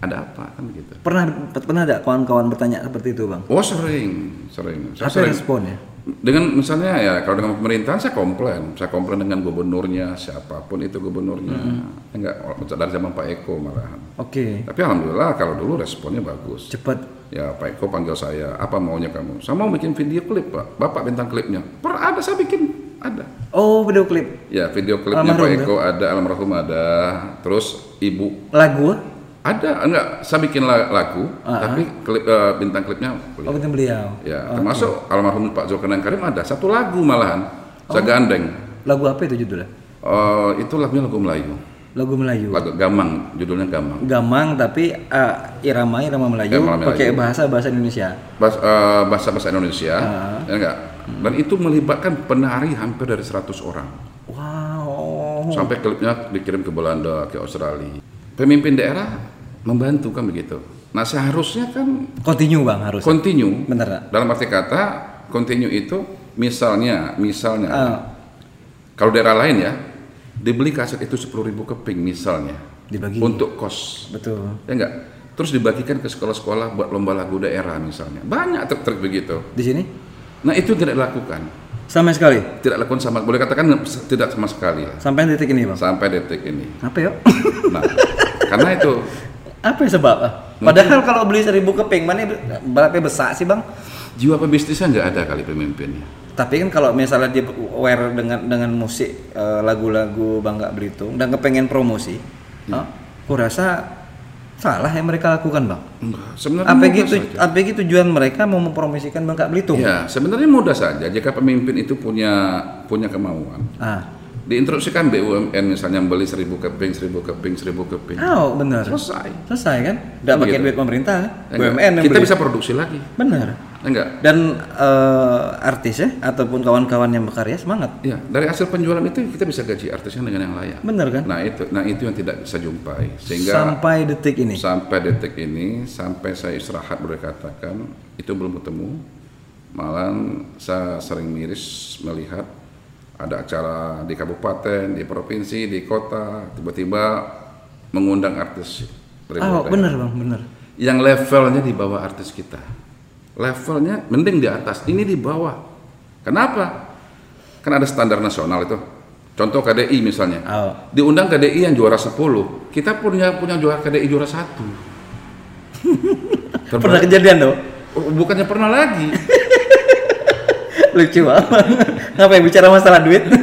Ada 0.04 0.28
apa 0.28 0.52
kan 0.52 0.64
gitu. 0.76 0.92
Pernah 1.00 1.48
pernah 1.56 1.88
ada 1.88 2.04
kawan-kawan 2.04 2.52
bertanya 2.52 2.84
seperti 2.84 3.16
itu 3.16 3.24
bang? 3.24 3.40
Oh 3.48 3.64
sering, 3.64 4.44
sering. 4.52 4.92
Saya 4.92 5.08
Apa 5.08 5.14
sering. 5.16 5.32
responnya? 5.32 5.76
Dengan 6.06 6.54
misalnya 6.54 7.02
ya 7.02 7.14
kalau 7.26 7.42
dengan 7.42 7.58
pemerintahan 7.58 7.98
saya 7.98 8.14
komplain, 8.14 8.78
saya 8.78 8.86
komplain 8.94 9.26
dengan 9.26 9.42
gubernurnya 9.42 10.14
siapa 10.14 10.62
pun 10.62 10.78
itu 10.78 11.02
gubernurnya, 11.02 11.58
enggak 12.14 12.62
dari 12.62 12.90
zaman 12.94 13.10
Pak 13.10 13.26
Eko 13.26 13.58
malahan. 13.58 13.98
Oke. 14.14 14.62
Tapi 14.62 14.80
alhamdulillah 14.86 15.34
kalau 15.34 15.58
dulu 15.58 15.82
responnya 15.82 16.22
bagus. 16.22 16.70
Cepat. 16.70 17.26
Ya 17.34 17.50
Pak 17.50 17.74
Eko 17.74 17.90
panggil 17.90 18.14
saya, 18.14 18.54
apa 18.54 18.78
maunya 18.78 19.10
kamu? 19.10 19.42
Saya 19.42 19.58
mau 19.58 19.66
bikin 19.66 19.98
video 19.98 20.22
klip 20.22 20.54
Pak, 20.54 20.78
Bapak 20.78 21.10
bintang 21.10 21.26
klipnya. 21.26 21.58
Per 21.58 21.90
ada 21.90 22.22
saya 22.22 22.38
bikin, 22.38 22.70
ada. 23.02 23.26
Oh 23.50 23.82
video 23.82 24.06
klip. 24.06 24.46
Ya 24.46 24.70
video 24.70 25.02
klipnya 25.02 25.34
Almarhum, 25.34 25.42
Pak 25.42 25.58
Eko 25.58 25.74
ada, 25.82 26.06
almarhum 26.14 26.50
ada, 26.54 26.86
terus 27.42 27.82
Ibu 27.98 28.54
Lagu? 28.54 29.15
Ada, 29.48 29.70
enggak? 29.80 30.06
Saya 30.20 30.38
bikin 30.40 30.62
la- 30.62 30.88
lagu, 30.88 31.30
tapi 31.40 31.82
klip 32.02 32.22
eh, 32.22 32.52
bintang 32.56 32.82
klipnya 32.82 33.14
beliau. 33.32 33.48
Oh 33.48 33.54
bintang 33.54 33.70
beliau. 33.70 34.04
Ya, 34.22 34.40
termasuk 34.50 34.90
almarhum 35.06 35.50
Pak 35.50 35.66
Zulkarnain 35.66 36.00
Karim 36.00 36.20
ada 36.20 36.42
satu 36.42 36.66
lagu 36.66 36.98
malahan, 36.98 37.46
saya 37.86 38.02
gandeng. 38.02 38.50
Lagu 38.82 39.04
apa 39.04 39.22
itu 39.22 39.38
judulnya? 39.38 39.66
Eh, 40.00 40.50
itu 40.60 40.74
lagunya 40.74 41.02
lagu 41.02 41.18
Melayu, 41.18 41.54
Lagu 41.92 42.14
Melayu. 42.14 42.48
lagu 42.50 42.70
Gamang, 42.72 43.32
judulnya 43.34 43.66
Gamang. 43.66 43.98
Gamang 44.02 44.54
tapi 44.54 44.90
eh, 44.90 45.34
irama 45.62 45.98
irama 46.00 46.26
Melayu, 46.28 46.50
Irama 46.56 46.76
Melayu. 46.76 46.88
pakai 46.90 47.08
bahasa 47.10 47.46
bahasa 47.46 47.68
Indonesia. 47.68 48.14
Bahasa, 48.36 48.58
eh, 48.58 49.02
bahasa 49.06 49.28
bahasa 49.30 49.48
Indonesia, 49.48 49.94
ya 50.44 50.52
enggak? 50.52 50.76
Dan 51.06 51.32
itu 51.34 51.54
melibatkan 51.54 52.26
penari 52.26 52.74
hampir 52.74 53.06
dari 53.06 53.22
100 53.22 53.62
orang. 53.62 53.86
Wow. 54.26 55.50
Sampai 55.50 55.78
klipnya 55.78 56.28
dikirim 56.28 56.60
ke 56.60 56.70
Belanda, 56.70 57.26
ke 57.26 57.38
Australia. 57.38 58.02
Pemimpin 58.34 58.74
daerah 58.74 59.06
membantu 59.66 60.08
kan 60.10 60.22
begitu. 60.22 60.62
Nah 60.94 61.02
seharusnya 61.02 61.68
kan 61.68 62.06
Continue 62.22 62.62
bang 62.62 62.80
harus. 62.80 63.02
continue. 63.02 63.66
Bener 63.66 63.84
nggak? 63.84 64.02
Dalam 64.08 64.26
arti 64.30 64.46
kata 64.46 64.82
continue 65.28 65.68
itu 65.68 66.06
misalnya, 66.36 67.12
misalnya 67.16 67.68
Ah, 67.68 67.96
kalau 68.94 69.10
daerah 69.10 69.34
lain 69.36 69.56
ya 69.58 69.72
dibeli 70.32 70.70
kaset 70.70 71.00
itu 71.00 71.16
10.000 71.16 71.34
keping 71.66 71.98
misalnya 71.98 72.56
dibagi. 72.86 73.18
untuk 73.18 73.56
kos, 73.56 74.08
Betul. 74.08 74.62
ya 74.64 74.72
enggak? 74.72 74.92
Terus 75.34 75.52
dibagikan 75.52 75.98
ke 75.98 76.06
sekolah-sekolah 76.06 76.72
buat 76.72 76.88
lomba 76.88 77.12
lagu 77.12 77.36
daerah 77.36 77.76
misalnya. 77.76 78.22
Banyak 78.22 78.64
trik-trik 78.64 78.98
begitu. 78.98 79.36
Di 79.52 79.64
sini 79.64 79.82
Nah 80.38 80.54
itu 80.54 80.72
tidak 80.72 80.94
dilakukan. 80.94 81.42
sama 81.86 82.10
sekali. 82.10 82.38
Tidak 82.60 82.76
lakukan 82.76 82.98
sama, 82.98 83.20
boleh 83.20 83.38
katakan 83.38 83.68
tidak 84.06 84.28
sama 84.28 84.46
sekali. 84.46 84.82
Sampai 84.96 85.22
detik 85.24 85.46
ini 85.48 85.62
bang. 85.64 85.76
Sampai 85.76 86.06
detik 86.08 86.40
ini. 86.42 86.66
Apa 86.80 86.98
yuk? 86.98 87.14
Nah, 87.68 87.82
karena 88.48 88.74
itu 88.74 88.92
Apa 89.66 89.82
yang 89.82 89.92
sebab? 89.98 90.16
ah? 90.22 90.32
Padahal 90.62 91.02
kalau 91.02 91.22
beli 91.26 91.42
seribu 91.42 91.74
keping 91.74 92.06
mana 92.06 92.22
berapa 92.62 93.02
besar 93.02 93.34
sih 93.34 93.44
bang? 93.44 93.60
jiwa 94.16 94.40
pebisnisnya 94.40 94.88
nggak 94.88 95.06
ada 95.12 95.22
kali 95.28 95.42
pemimpinnya. 95.44 96.04
Tapi 96.36 96.60
kan 96.60 96.68
kalau 96.68 96.92
misalnya 96.92 97.32
dia 97.32 97.44
aware 97.48 98.12
dengan 98.12 98.44
dengan 98.44 98.70
musik 98.76 99.32
eh, 99.32 99.60
lagu-lagu 99.64 100.40
Bangga 100.40 100.72
Belitung 100.72 101.16
dan 101.16 101.32
kepengen 101.32 101.68
promosi, 101.68 102.16
ah, 102.72 102.84
aku 103.24 103.32
rasa 103.36 103.96
salah 104.56 104.88
yang 104.92 105.08
mereka 105.08 105.36
lakukan 105.36 105.68
bang. 105.68 105.82
Enggak, 106.00 106.28
sebenarnya 106.36 106.72
Apa 106.72 106.84
gitu? 106.92 107.14
Apa 107.36 107.56
gitu 107.60 107.80
tujuan 107.84 108.08
mereka 108.08 108.48
mau 108.48 108.60
mempromosikan 108.60 109.24
Bangga 109.24 109.48
Belitung? 109.48 109.80
Ya, 109.80 110.08
sebenarnya 110.08 110.48
mudah 110.48 110.76
saja 110.76 111.08
jika 111.08 111.32
pemimpin 111.32 111.76
itu 111.76 111.96
punya 111.96 112.64
punya 112.88 113.08
kemauan. 113.08 113.64
Ah, 113.76 114.15
Diinstruksikan 114.46 115.10
BUMN 115.10 115.64
misalnya 115.66 115.98
beli 116.00 116.22
seribu 116.22 116.54
keping, 116.56 116.94
seribu 116.94 117.18
keping, 117.18 117.58
seribu 117.58 117.82
keping. 117.82 118.14
oh 118.16 118.54
benar. 118.54 118.86
Selesai. 118.86 119.50
Selesai 119.50 119.76
kan? 119.82 119.96
Tidak 120.22 120.36
pakai 120.38 120.46
Begitu. 120.54 120.64
duit 120.64 120.76
pemerintah, 120.78 121.18
BUMN 121.50 121.66
enggak? 121.74 121.82
yang 121.82 121.94
Kita 121.98 122.14
beli. 122.14 122.26
bisa 122.30 122.36
produksi 122.38 122.70
lagi. 122.70 122.98
Benar. 123.18 123.58
Enggak? 123.82 124.22
Dan 124.22 124.54
eh, 124.56 125.46
artis 125.66 125.98
ya 125.98 126.08
ataupun 126.22 126.62
kawan-kawan 126.62 127.10
yang 127.10 127.26
berkarya 127.26 127.58
semangat. 127.58 127.90
Ya, 128.02 128.22
dari 128.22 128.46
hasil 128.46 128.66
penjualan 128.66 129.02
itu 129.02 129.18
kita 129.30 129.42
bisa 129.42 129.62
gaji 129.62 129.90
artisnya 129.90 130.22
dengan 130.22 130.42
yang 130.46 130.54
layak. 130.54 130.78
Benar 130.78 131.06
kan? 131.10 131.22
Nah, 131.26 131.38
itu 131.42 131.62
nah 131.68 131.82
itu 131.82 132.02
yang 132.02 132.14
tidak 132.14 132.46
bisa 132.46 132.56
jumpai. 132.56 133.18
Sehingga 133.18 133.50
Sampai 133.50 134.06
detik 134.06 134.38
ini. 134.38 134.54
sampai 134.54 134.98
detik 135.02 135.34
ini 135.34 135.86
sampai 135.86 136.34
saya 136.34 136.54
istirahat 136.54 137.02
boleh 137.02 137.18
katakan 137.18 137.82
itu 138.14 138.30
belum 138.30 138.62
ketemu 138.62 138.94
malah 139.70 140.14
saya 140.56 140.96
sering 140.98 141.28
miris 141.28 141.98
melihat 142.00 142.46
ada 143.16 143.40
acara 143.40 143.76
di 144.04 144.12
kabupaten 144.12 144.92
di 144.92 145.02
provinsi 145.02 145.64
di 145.64 145.82
kota 145.82 146.52
tiba-tiba 146.52 147.02
mengundang 147.90 148.36
artis 148.36 148.84
dari 149.24 149.40
Oh, 149.40 149.64
daerah. 149.64 149.70
benar 149.70 149.92
bang, 149.94 150.12
benar. 150.14 150.40
yang 150.76 150.98
levelnya 151.00 151.60
di 151.60 151.72
bawah 151.72 152.00
artis 152.00 152.28
kita 152.30 152.60
levelnya 153.32 154.04
mending 154.06 154.38
di 154.38 154.48
atas 154.48 154.84
ini 154.84 155.00
di 155.02 155.16
bawah 155.16 155.56
kenapa 156.20 156.92
kan 157.60 157.72
ada 157.72 157.84
standar 157.84 158.20
nasional 158.20 158.62
itu 158.62 158.76
contoh 159.32 159.60
KDI 159.60 159.98
misalnya 160.00 160.40
Oh. 160.44 160.72
diundang 160.90 161.26
KDI 161.26 161.64
yang 161.64 161.74
juara 161.74 161.96
10 161.96 162.12
kita 162.68 162.96
punya 162.96 163.32
punya 163.34 163.56
juara 163.56 163.80
KDI 163.80 164.06
juara 164.06 164.24
satu 164.24 164.64
Pernah 166.66 166.98
kejadian 166.98 167.36
tuh? 167.38 167.54
Oh, 167.94 168.10
bukannya 168.12 168.44
pernah 168.44 168.66
lagi 168.66 169.06
Lucu 170.96 171.20
banget. 171.22 171.66
Ngapain 172.16 172.40
bicara 172.40 172.66
masalah 172.66 173.00
duit? 173.00 173.20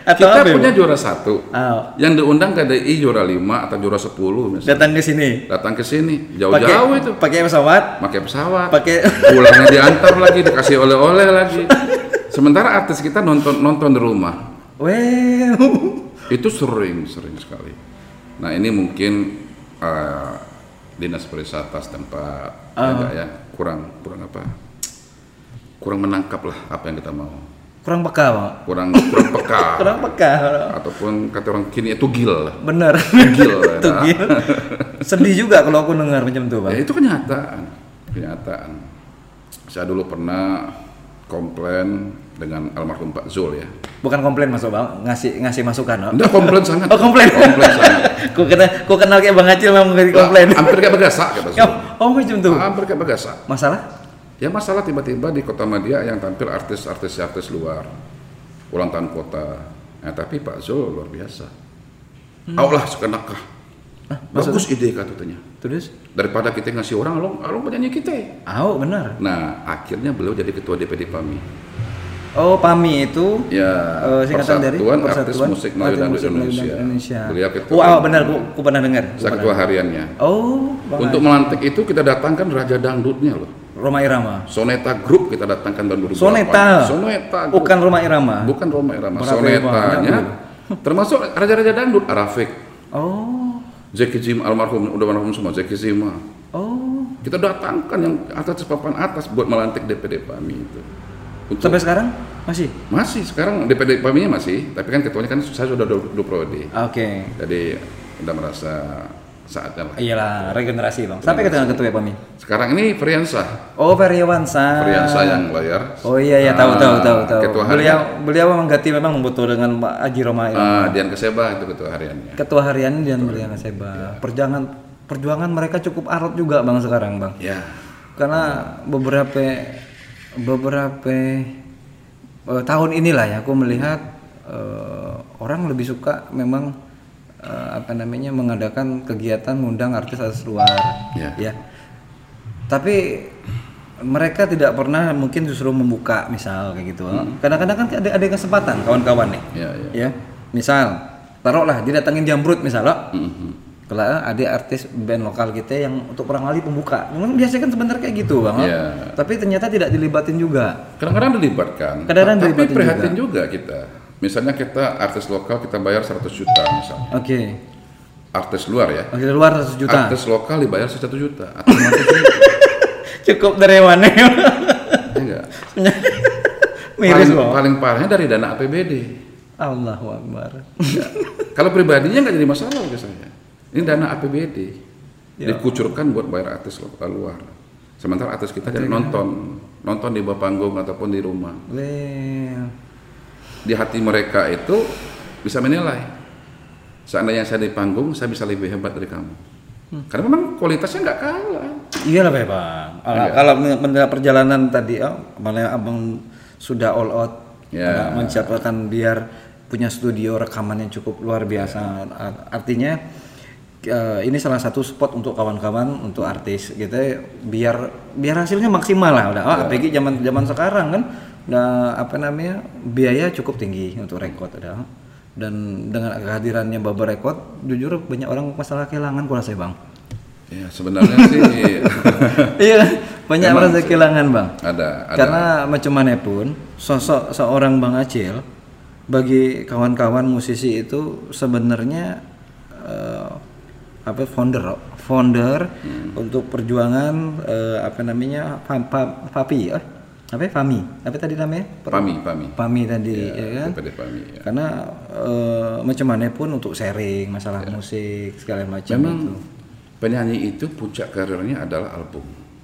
Atau 0.00 0.26
kita 0.26 0.40
apa? 0.40 0.44
ya, 0.44 0.54
punya 0.54 0.70
Bang? 0.70 0.76
juara 0.76 0.96
satu 0.96 1.34
Oh, 1.46 1.80
yang 1.96 2.12
diundang 2.12 2.52
KDI 2.52 2.98
juara 2.98 3.22
5 3.22 3.36
atau 3.38 3.76
juara 3.78 3.96
10 3.96 4.12
misalnya 4.50 4.68
datang 4.70 4.90
ke 4.90 5.02
sini. 5.02 5.28
datang 5.46 5.72
ke 5.72 5.82
sini 5.82 6.14
jauh-jauh 6.34 6.92
itu 6.94 7.10
pakai 7.14 7.40
pesawat, 7.42 8.00
pakai 8.00 8.20
pesawat 8.20 8.68
pakai 8.70 8.96
pulangnya 9.30 9.66
diantar 9.68 10.14
lagi 10.16 10.40
dikasih 10.42 10.76
oleh-oleh 10.78 11.28
lagi 11.28 11.62
sementara 12.28 12.74
artis 12.76 12.98
kita 12.98 13.20
nonton 13.20 13.60
nonton 13.60 13.88
di 13.88 14.00
rumah 14.00 14.34
Wow. 14.76 15.62
itu 16.28 16.48
sering 16.48 17.04
sering 17.04 17.36
sekali 17.36 17.70
nah 18.36 18.50
ini 18.50 18.68
mungkin 18.68 19.12
eh, 19.76 20.32
dinas 20.96 21.24
pariwisata 21.24 21.76
setempat 21.78 22.50
ya 22.72 22.82
enggak 22.82 23.12
ya 23.12 23.26
kurang 23.52 24.00
kurang 24.00 24.24
apa 24.24 24.42
kurang 25.80 26.00
menangkap 26.00 26.40
lah 26.42 26.56
apa 26.68 26.84
yang 26.86 26.96
kita 26.96 27.10
mau 27.10 27.32
Kurang 27.80 28.04
peka, 28.04 28.26
Bang. 28.28 28.50
kurang 28.62 28.88
kurang 28.92 29.28
peka 29.32 29.62
Kurang 29.80 29.98
peka. 30.04 30.32
ataupun 30.76 31.12
kata 31.28 31.46
orang 31.48 31.64
kini 31.68 31.96
itu 31.96 32.06
gil 32.06 32.52
Bener. 32.60 32.92
Ya. 32.92 33.80
Tugil. 33.80 34.20
Sedih 35.00 35.32
juga 35.34 35.64
kalau 35.64 35.80
aku 35.80 35.96
dengar 35.96 36.20
macam 36.20 36.44
itu, 36.44 36.58
Bang. 36.60 36.70
ya 36.70 36.78
itu 36.78 36.92
kenyataan 36.92 37.60
kenyataan 38.10 38.70
saya 39.64 39.86
dulu 39.86 40.04
pernah 40.04 40.68
komplain 41.24 42.10
dengan 42.34 42.68
almarhum 42.74 43.10
Pak 43.10 43.28
Zul 43.28 43.56
ya 43.56 43.68
Bukan 44.00 44.20
komplain 44.20 44.48
masuk, 44.48 44.68
Bang. 44.70 45.00
Ngasih 45.02 45.40
ngasih 45.40 45.60
masukan, 45.62 45.96
no? 45.96 46.08
Enggak 46.10 46.28
komplain 46.30 46.60
sangat 46.62 46.88
Oh, 46.88 46.96
komplain. 46.96 47.28
komplain 47.30 47.68
sangat 47.70 48.00
Ku 48.36 48.42
kenal, 48.44 48.68
ku 48.84 48.94
kenal 48.96 49.18
kayak 49.18 49.32
Bang 49.32 49.44
Acil 49.46 49.70
memang 49.70 49.92
ngasih 49.92 50.12
komplain. 50.14 50.46
hampir 50.50 50.76
kayak 50.78 50.94
begasak 50.96 51.28
kata 51.32 51.48
Zul 51.50 51.60
Oh, 51.60 51.70
oh, 51.98 52.08
macam 52.10 52.36
tuh. 52.38 52.54
hampir 52.56 52.82
kayak 52.86 53.00
begasak 53.00 53.36
Masalah? 53.44 53.99
Ya 54.40 54.48
masalah 54.48 54.80
tiba-tiba 54.80 55.28
di 55.28 55.44
kota 55.44 55.68
Madia 55.68 56.00
yang 56.00 56.16
tampil 56.16 56.48
artis-artis-artis 56.48 57.52
luar 57.52 57.84
ulang 58.72 58.88
tahun 58.88 59.12
kota. 59.12 59.68
Nah, 60.00 60.12
tapi 60.16 60.40
Pak 60.40 60.64
Zul 60.64 60.96
luar 60.96 61.12
biasa. 61.12 61.44
Allah 62.56 62.82
sekenakah. 62.88 63.36
Bagus 64.32 64.64
ide 64.72 64.96
katanya. 64.96 65.36
Terus? 65.60 65.92
Daripada 66.16 66.50
kita 66.56 66.72
ngasih 66.72 66.96
orang, 66.96 67.20
along, 67.20 67.34
along 67.44 67.62
penyanyi 67.68 67.92
kita. 67.92 68.42
Oh, 68.48 68.80
benar. 68.80 69.20
Nah, 69.20 69.62
akhirnya 69.68 70.10
beliau 70.10 70.32
jadi 70.32 70.50
ketua 70.50 70.74
DPD 70.74 71.12
PAMI. 71.12 71.38
Oh, 72.32 72.56
PAMI 72.56 73.10
itu 73.10 73.42
Ya, 73.50 73.70
eh, 74.06 74.22
singkatan 74.24 74.62
dari 74.62 74.78
Persatuan 74.78 75.02
Artis 75.04 75.36
Musik 75.50 75.72
Melayu 75.74 75.94
Artis 75.98 76.22
dan 76.22 76.30
Indonesia. 76.32 76.74
Indonesia. 76.80 77.20
Beliau 77.28 77.50
ketua 77.52 77.76
Wah, 77.76 77.86
PAMI. 77.86 78.04
benar, 78.08 78.20
ku, 78.24 78.34
ku 78.56 78.60
pernah 78.64 78.80
dengar. 78.80 79.04
Saya 79.20 79.30
ketua 79.36 79.52
hariannya. 79.52 80.04
Oh, 80.16 80.74
Untuk 80.96 81.20
melantik 81.20 81.60
itu 81.60 81.84
kita 81.84 82.00
datangkan 82.00 82.48
Raja 82.48 82.80
Dangdutnya 82.80 83.36
loh. 83.36 83.59
Roma 83.80 83.98
Irama. 84.04 84.44
Soneta 84.44 84.92
Group 85.00 85.32
kita 85.32 85.48
datangkan 85.48 85.82
tahun 85.88 85.98
2008. 86.06 86.20
Soneta. 86.20 86.64
Soneta 86.84 87.40
Group. 87.48 87.56
Bukan 87.64 87.78
Roma 87.80 87.98
Irama. 88.04 88.36
Bukan 88.44 88.68
Roma 88.68 88.92
Irama, 88.94 89.18
Berapa 89.18 89.32
sonetanya 89.34 90.16
termasuk 90.70 91.18
raja-raja 91.34 91.72
dangdut 91.74 92.04
Arafik, 92.06 92.46
Oh. 92.94 93.58
Zeki 93.90 94.22
Zima 94.22 94.46
almarhum 94.46 94.94
udah 94.94 95.02
almarhum 95.02 95.34
semua 95.34 95.50
Zeki 95.50 95.74
Zima. 95.74 96.14
Oh. 96.54 97.02
Kita 97.22 97.38
datangkan 97.38 97.98
yang 97.98 98.14
atas 98.30 98.62
papan 98.62 98.94
atas 98.94 99.26
buat 99.26 99.50
melantik 99.50 99.82
DPD 99.86 100.22
PAMI 100.24 100.54
itu. 100.54 100.80
Untuk 101.50 101.62
Sampai 101.66 101.82
sekarang 101.82 102.06
masih? 102.46 102.70
masih 102.86 103.22
sekarang 103.26 103.66
DPD 103.66 103.98
PAMI-nya 103.98 104.30
masih, 104.30 104.70
tapi 104.70 104.94
kan 104.94 105.02
ketuanya 105.02 105.28
kan 105.28 105.42
saya 105.42 105.74
sudah 105.74 105.82
dua, 105.82 105.98
dua 106.14 106.24
periode. 106.24 106.70
Oke. 106.70 107.26
Jadi 107.34 107.74
udah 108.22 108.34
merasa 108.34 108.72
saatnya 109.50 109.82
lah. 109.90 109.94
Iyalah, 109.98 110.54
regenerasi 110.54 111.10
bang. 111.10 111.18
Sampai 111.18 111.42
ke 111.42 111.50
dengan 111.50 111.66
ketua 111.66 111.90
Pami. 111.90 112.14
Sekarang 112.38 112.70
ini 112.72 112.94
Friansa, 112.94 113.74
Oh, 113.74 113.98
Feryawansa. 113.98 114.86
Friansa 114.86 115.20
yang 115.26 115.50
layar. 115.50 115.98
Oh 116.06 116.16
iya 116.16 116.38
iya 116.38 116.52
tahu 116.54 116.72
Ah, 116.72 116.78
tahu 116.78 116.94
tahu 117.02 117.18
tahu. 117.26 117.40
Ketua 117.50 117.62
Beliau 117.66 117.98
harian. 117.98 118.22
beliau 118.22 118.46
memang 118.54 118.66
ganti 118.70 118.88
memang 118.94 119.12
membutuh 119.18 119.50
dengan 119.50 119.82
Pak 119.82 119.94
Haji 120.06 120.20
Romail. 120.22 120.54
Ah, 120.54 120.86
Dian 120.88 121.10
Keseba 121.10 121.58
itu 121.58 121.66
ketua 121.66 121.90
hariannya. 121.90 122.32
Ketua 122.38 122.60
harian 122.62 122.94
dan 123.02 123.20
beliau 123.26 123.50
Seba. 123.58 124.16
Perjuangan 124.22 124.62
perjuangan 125.10 125.50
mereka 125.50 125.82
cukup 125.82 126.06
arut 126.06 126.38
juga 126.38 126.62
bang 126.62 126.78
sekarang 126.78 127.18
bang. 127.18 127.32
Ya, 127.42 127.58
Karena 128.14 128.62
beberapa 128.86 129.42
beberapa 130.38 131.10
eh, 132.46 132.62
tahun 132.62 132.90
inilah 132.94 133.26
ya 133.26 133.36
aku 133.42 133.52
melihat 133.52 133.98
eh, 134.46 135.14
orang 135.38 135.66
lebih 135.66 135.90
suka 135.90 136.30
memang 136.30 136.70
eh, 137.40 137.68
apa 137.74 137.92
namanya 137.92 138.30
mengadakan 138.30 139.02
kegiatan 139.02 139.52
mengundang 139.52 139.92
artis-artis 139.92 140.44
luar 140.44 140.68
Ya. 141.12 141.32
ya 141.36 141.52
tapi 142.66 143.26
mereka 144.00 144.46
tidak 144.46 144.72
pernah 144.72 145.12
mungkin 145.12 145.44
justru 145.44 145.68
membuka 145.68 146.24
misal 146.28 146.72
kayak 146.72 146.86
gitu 146.90 147.04
kadang-kadang 147.38 147.76
kan 147.76 147.86
ada 147.92 148.08
ada 148.16 148.26
kesempatan 148.26 148.76
kawan-kawan 148.80 149.28
nih 149.30 149.42
ya, 149.54 149.68
ya. 149.68 149.90
ya 149.92 150.08
misal 150.50 150.96
taruhlah 151.40 151.82
didatangin 151.82 152.24
jambrut 152.24 152.60
misal 152.60 152.80
loh 152.82 153.12
Mhm. 153.12 153.50
kalau 153.84 154.06
ada 154.22 154.44
artis 154.46 154.86
band 154.86 155.20
lokal 155.20 155.50
kita 155.50 155.74
yang 155.76 156.06
untuk 156.06 156.24
perang 156.24 156.46
kali 156.46 156.62
pembuka 156.62 157.10
memang 157.10 157.34
biasanya 157.34 157.66
kan 157.66 157.70
sebenarnya 157.74 158.00
kayak 158.00 158.16
gitu 158.18 158.36
bang 158.40 158.56
Iya. 158.62 158.82
tapi 159.12 159.32
ternyata 159.34 159.66
tidak 159.66 159.88
dilibatin 159.90 160.36
juga 160.38 160.66
Kadang-kadang 160.96 161.30
dilibatkan. 161.36 161.94
Kadang-kadang 162.06 162.36
tapi 162.38 162.46
dilibatin 162.46 162.76
prihatin 162.76 163.12
juga. 163.12 163.42
kita. 163.50 163.78
Misalnya 164.20 164.52
kita 164.52 165.00
artis 165.00 165.26
lokal 165.26 165.64
kita 165.64 165.80
bayar 165.80 166.04
100 166.04 166.20
juta 166.28 166.62
misalnya. 166.76 167.08
oke 167.16 167.40
Artis 168.30 168.68
luar 168.70 168.88
ya. 168.92 169.04
oke 169.10 169.18
dari 169.18 169.34
luar 169.34 169.52
100 169.58 169.80
juta 169.80 169.96
Artis 170.06 170.22
lokal 170.28 170.56
dibayar 170.60 170.86
1 170.86 171.00
juta. 171.16 171.48
Cukup 173.26 173.56
dari 173.56 173.80
mana 173.80 174.06
ya 174.06 174.26
enggak. 175.16 175.44
miris 177.00 177.32
paling, 177.32 177.52
paling 177.52 177.74
parahnya 177.80 178.08
dari 178.12 178.24
dana 178.28 178.52
APBD. 178.54 178.92
Allahu 179.60 180.06
Akbar 180.12 180.52
Kalau 181.52 181.70
pribadinya 181.72 182.20
nggak 182.24 182.34
jadi 182.36 182.46
masalah 182.48 182.72
bagi 182.80 182.96
saya. 183.00 183.28
Ini 183.72 183.82
dana 183.84 184.12
APBD 184.12 184.88
Ya. 185.40 185.56
dikucurkan 185.56 186.12
buat 186.12 186.28
bayar 186.28 186.60
artis 186.60 186.76
lokal 186.84 187.08
luar. 187.08 187.40
Sementara 187.96 188.36
artis 188.36 188.52
kita 188.52 188.68
jadi 188.68 188.84
nonton, 188.84 189.56
nonton 189.80 190.12
di 190.12 190.20
bawah 190.20 190.36
panggung 190.36 190.76
ataupun 190.76 191.08
di 191.08 191.20
rumah. 191.24 191.56
Well, 191.72 192.68
Di 193.60 193.76
hati 193.76 193.98
mereka 194.00 194.48
itu 194.48 194.84
bisa 195.40 195.60
menilai. 195.60 196.00
Seandainya 197.04 197.42
saya 197.42 197.60
di 197.60 197.72
panggung, 197.72 198.14
saya 198.14 198.30
bisa 198.30 198.46
lebih 198.46 198.70
hebat 198.70 198.94
dari 198.94 199.08
kamu. 199.10 199.32
Hmm. 199.90 200.04
Karena 200.06 200.24
memang 200.30 200.42
kualitasnya 200.54 201.02
nggak 201.02 201.18
kalah. 201.18 201.70
iyalah 202.00 202.30
Pak 202.32 202.46
bang 202.48 202.90
Kalau- 203.02 203.32
kalau 203.34 203.52
mengenai 203.58 204.08
perjalanan 204.08 204.60
tadi 204.70 205.02
oh, 205.02 205.36
malah 205.36 205.74
abang 205.74 206.16
sudah 206.56 206.94
all 206.94 207.10
out 207.10 207.32
Ya. 207.70 208.10
mencapai 208.10 208.58
biar 208.90 209.30
punya 209.70 209.86
studio 209.86 210.34
rekaman 210.34 210.82
yang 210.82 210.90
cukup 210.90 211.22
luar 211.22 211.46
biasa 211.46 211.78
Art- 212.10 212.42
artinya 212.50 212.98
eh, 213.80 214.20
ini 214.26 214.38
salah 214.42 214.58
satu 214.58 214.82
spot 214.82 215.14
untuk 215.14 215.38
kawan-kawan 215.38 216.02
untuk 216.02 216.26
artis 216.26 216.74
gitu 216.74 216.90
ya, 216.90 217.22
biar 217.22 217.76
biar 218.14 218.42
hasilnya 218.42 218.66
maksimal 218.66 219.14
lah 219.14 219.26
udah 219.30 219.42
oh, 219.46 219.56
apalagi 219.66 219.94
zaman 219.94 220.18
zaman 220.18 220.44
sekarang 220.46 220.86
kan 220.90 221.02
udah 221.50 221.98
apa 221.98 222.14
namanya 222.14 222.62
biaya 222.80 223.26
cukup 223.28 223.58
tinggi 223.58 223.98
untuk 223.98 224.22
rekod 224.22 224.54
udah 224.54 224.86
dan 225.34 225.54
dengan 225.90 226.14
kehadirannya 226.16 226.78
Baba 226.78 227.06
Record 227.06 227.62
jujur 227.62 227.98
banyak 227.98 228.26
orang 228.26 228.54
masalah 228.54 228.86
kehilangan 228.86 229.26
kurasa 229.26 229.52
bang 229.52 229.74
Ya 230.50 230.66
sebenarnya 230.66 231.14
sih 231.26 231.38
iya 232.66 232.82
banyak 233.26 233.50
sih. 233.72 233.86
kehilangan 233.86 234.26
bang 234.30 234.48
ada 234.60 235.06
ada 235.06 235.14
karena 235.14 235.42
macam 235.64 235.92
mana 235.94 236.14
pun 236.14 236.46
sosok 236.74 237.30
seorang 237.30 237.78
bang 237.78 237.94
Acil 237.94 238.34
bagi 239.06 239.62
kawan-kawan 239.62 240.26
musisi 240.26 240.82
itu 240.82 241.30
sebenarnya 241.30 242.18
eh, 242.82 243.30
apa 244.02 244.22
founder 244.24 244.74
founder 244.98 245.70
Hmm. 245.82 246.18
untuk 246.18 246.46
perjuangan 246.46 247.14
eh, 247.42 247.78
apa 247.80 248.00
namanya 248.02 248.58
Fapi 249.30 249.70
eh? 249.70 249.82
Apa 250.30 250.42
ya? 250.42 250.50
Fami 250.52 250.78
apa 251.02 251.16
tadi 251.16 251.34
namanya 251.34 251.66
Per- 251.82 251.90
Pami 251.90 252.12
Pami. 252.22 252.46
Pami 252.54 252.82
tadi 252.86 253.18
ya 253.18 253.46
kan 253.56 253.68
DPD 253.74 253.88
Pami. 253.92 254.20
Ya. 254.30 254.40
karena 254.40 254.66
eh, 255.10 255.76
macam 255.82 256.06
mana 256.06 256.30
pun 256.30 256.48
untuk 256.50 256.70
sharing 256.70 257.26
masalah 257.28 257.66
musik 257.66 258.38
segala 258.38 258.62
macam 258.64 258.94
Memang 258.94 259.18
itu 259.20 259.32
penyanyi 259.98 260.36
itu 260.48 260.64
puncak 260.70 261.10
karirnya 261.10 261.60
adalah 261.60 261.92
album. 261.92 262.22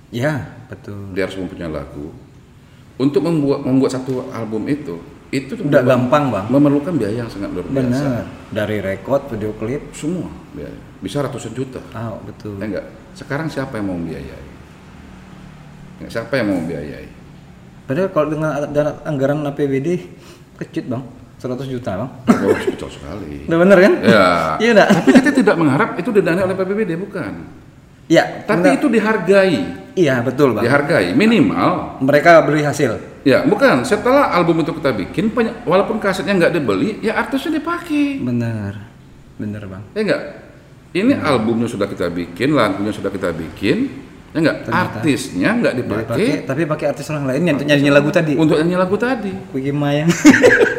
ya 0.08 0.46
betul 0.66 1.10
Dia 1.10 1.26
harus 1.26 1.36
mempunyai 1.36 1.68
lagu. 1.68 2.14
Untuk 2.96 3.20
membuat 3.20 3.60
membuat 3.60 3.92
satu 3.92 4.24
album 4.30 4.64
itu, 4.66 4.96
itu 5.28 5.52
udah 5.58 5.82
gampang 5.82 6.30
bang 6.30 6.46
memerlukan 6.48 6.96
biaya 6.96 7.20
yang 7.20 7.28
sangat 7.28 7.50
luar 7.52 7.66
biasa. 7.66 7.82
benar 7.82 8.24
dari 8.48 8.78
rekod 8.80 9.26
video 9.28 9.52
klip 9.52 9.90
Semua 9.92 10.30
biaya. 10.54 10.78
Bisa 10.96 11.20
ratusan 11.20 11.50
juta. 11.52 11.82
ah 11.92 12.14
betul 12.22 12.56
Ya 12.56 12.70
enggak? 12.70 12.86
Sekarang 13.12 13.50
siapa 13.50 13.76
yang 13.76 13.90
mau 13.90 13.98
membiayai? 13.98 14.44
Ya, 15.98 16.08
siapa 16.08 16.32
yang 16.36 16.46
mau 16.46 16.58
membiayai? 16.58 17.08
Padahal 17.86 18.10
kalau 18.10 18.28
dengan 18.34 18.50
dana 18.74 18.98
anggaran 19.06 19.46
APBD 19.46 20.02
kecil 20.58 20.90
bang, 20.90 21.02
100 21.38 21.70
juta 21.70 21.90
bang. 21.94 22.10
Oh, 22.26 22.56
kecil 22.74 22.90
sekali. 22.90 23.46
Udah 23.46 23.58
bener 23.62 23.78
kan? 23.78 23.92
Ya. 24.02 24.28
Iya 24.58 24.70
enggak? 24.74 24.88
Tapi 24.90 25.10
kita 25.22 25.30
tidak 25.30 25.54
mengharap 25.54 25.90
itu 25.94 26.10
didanai 26.10 26.42
oleh 26.42 26.56
PBBD 26.58 26.98
bukan. 26.98 27.32
Iya. 28.10 28.42
Tapi 28.42 28.74
enggak. 28.74 28.78
itu 28.82 28.86
dihargai. 28.90 29.58
iya 29.94 30.18
betul 30.20 30.58
bang. 30.58 30.66
Dihargai 30.66 31.14
minimal 31.14 32.02
Mereka 32.02 32.42
beli 32.42 32.66
hasil. 32.66 33.22
Ya, 33.26 33.42
bukan. 33.42 33.82
Setelah 33.82 34.30
album 34.30 34.62
itu 34.62 34.70
kita 34.70 34.94
bikin, 34.94 35.34
walaupun 35.66 35.98
kasetnya 35.98 36.46
nggak 36.46 36.52
dibeli, 36.58 37.02
ya 37.02 37.18
artisnya 37.18 37.58
dipakai. 37.58 38.22
Bener, 38.22 38.78
bener 39.34 39.62
bang. 39.66 39.82
Ya 39.98 40.00
enggak? 40.06 40.22
Ini 40.94 41.12
albumnya 41.18 41.66
sudah 41.66 41.90
kita 41.90 42.06
bikin, 42.08 42.54
lagunya 42.54 42.94
sudah 42.94 43.10
kita 43.10 43.34
bikin, 43.34 44.05
ya 44.36 44.40
enggak? 44.44 44.56
Artisnya 44.68 45.48
nggak 45.56 45.74
dipakai 45.80 46.04
Pakai, 46.04 46.28
tapi 46.44 46.62
pakai 46.68 46.86
artis 46.92 47.08
orang 47.08 47.24
lain 47.24 47.42
yang 47.48 47.56
untuk 47.56 47.68
nyanyi 47.72 47.88
lagu 47.88 48.10
tadi. 48.12 48.32
untuk 48.36 48.56
nyanyi 48.60 48.76
lagu 48.76 48.96
tadi. 49.00 49.32
Wiki 49.56 49.72
Mayang. 49.72 50.12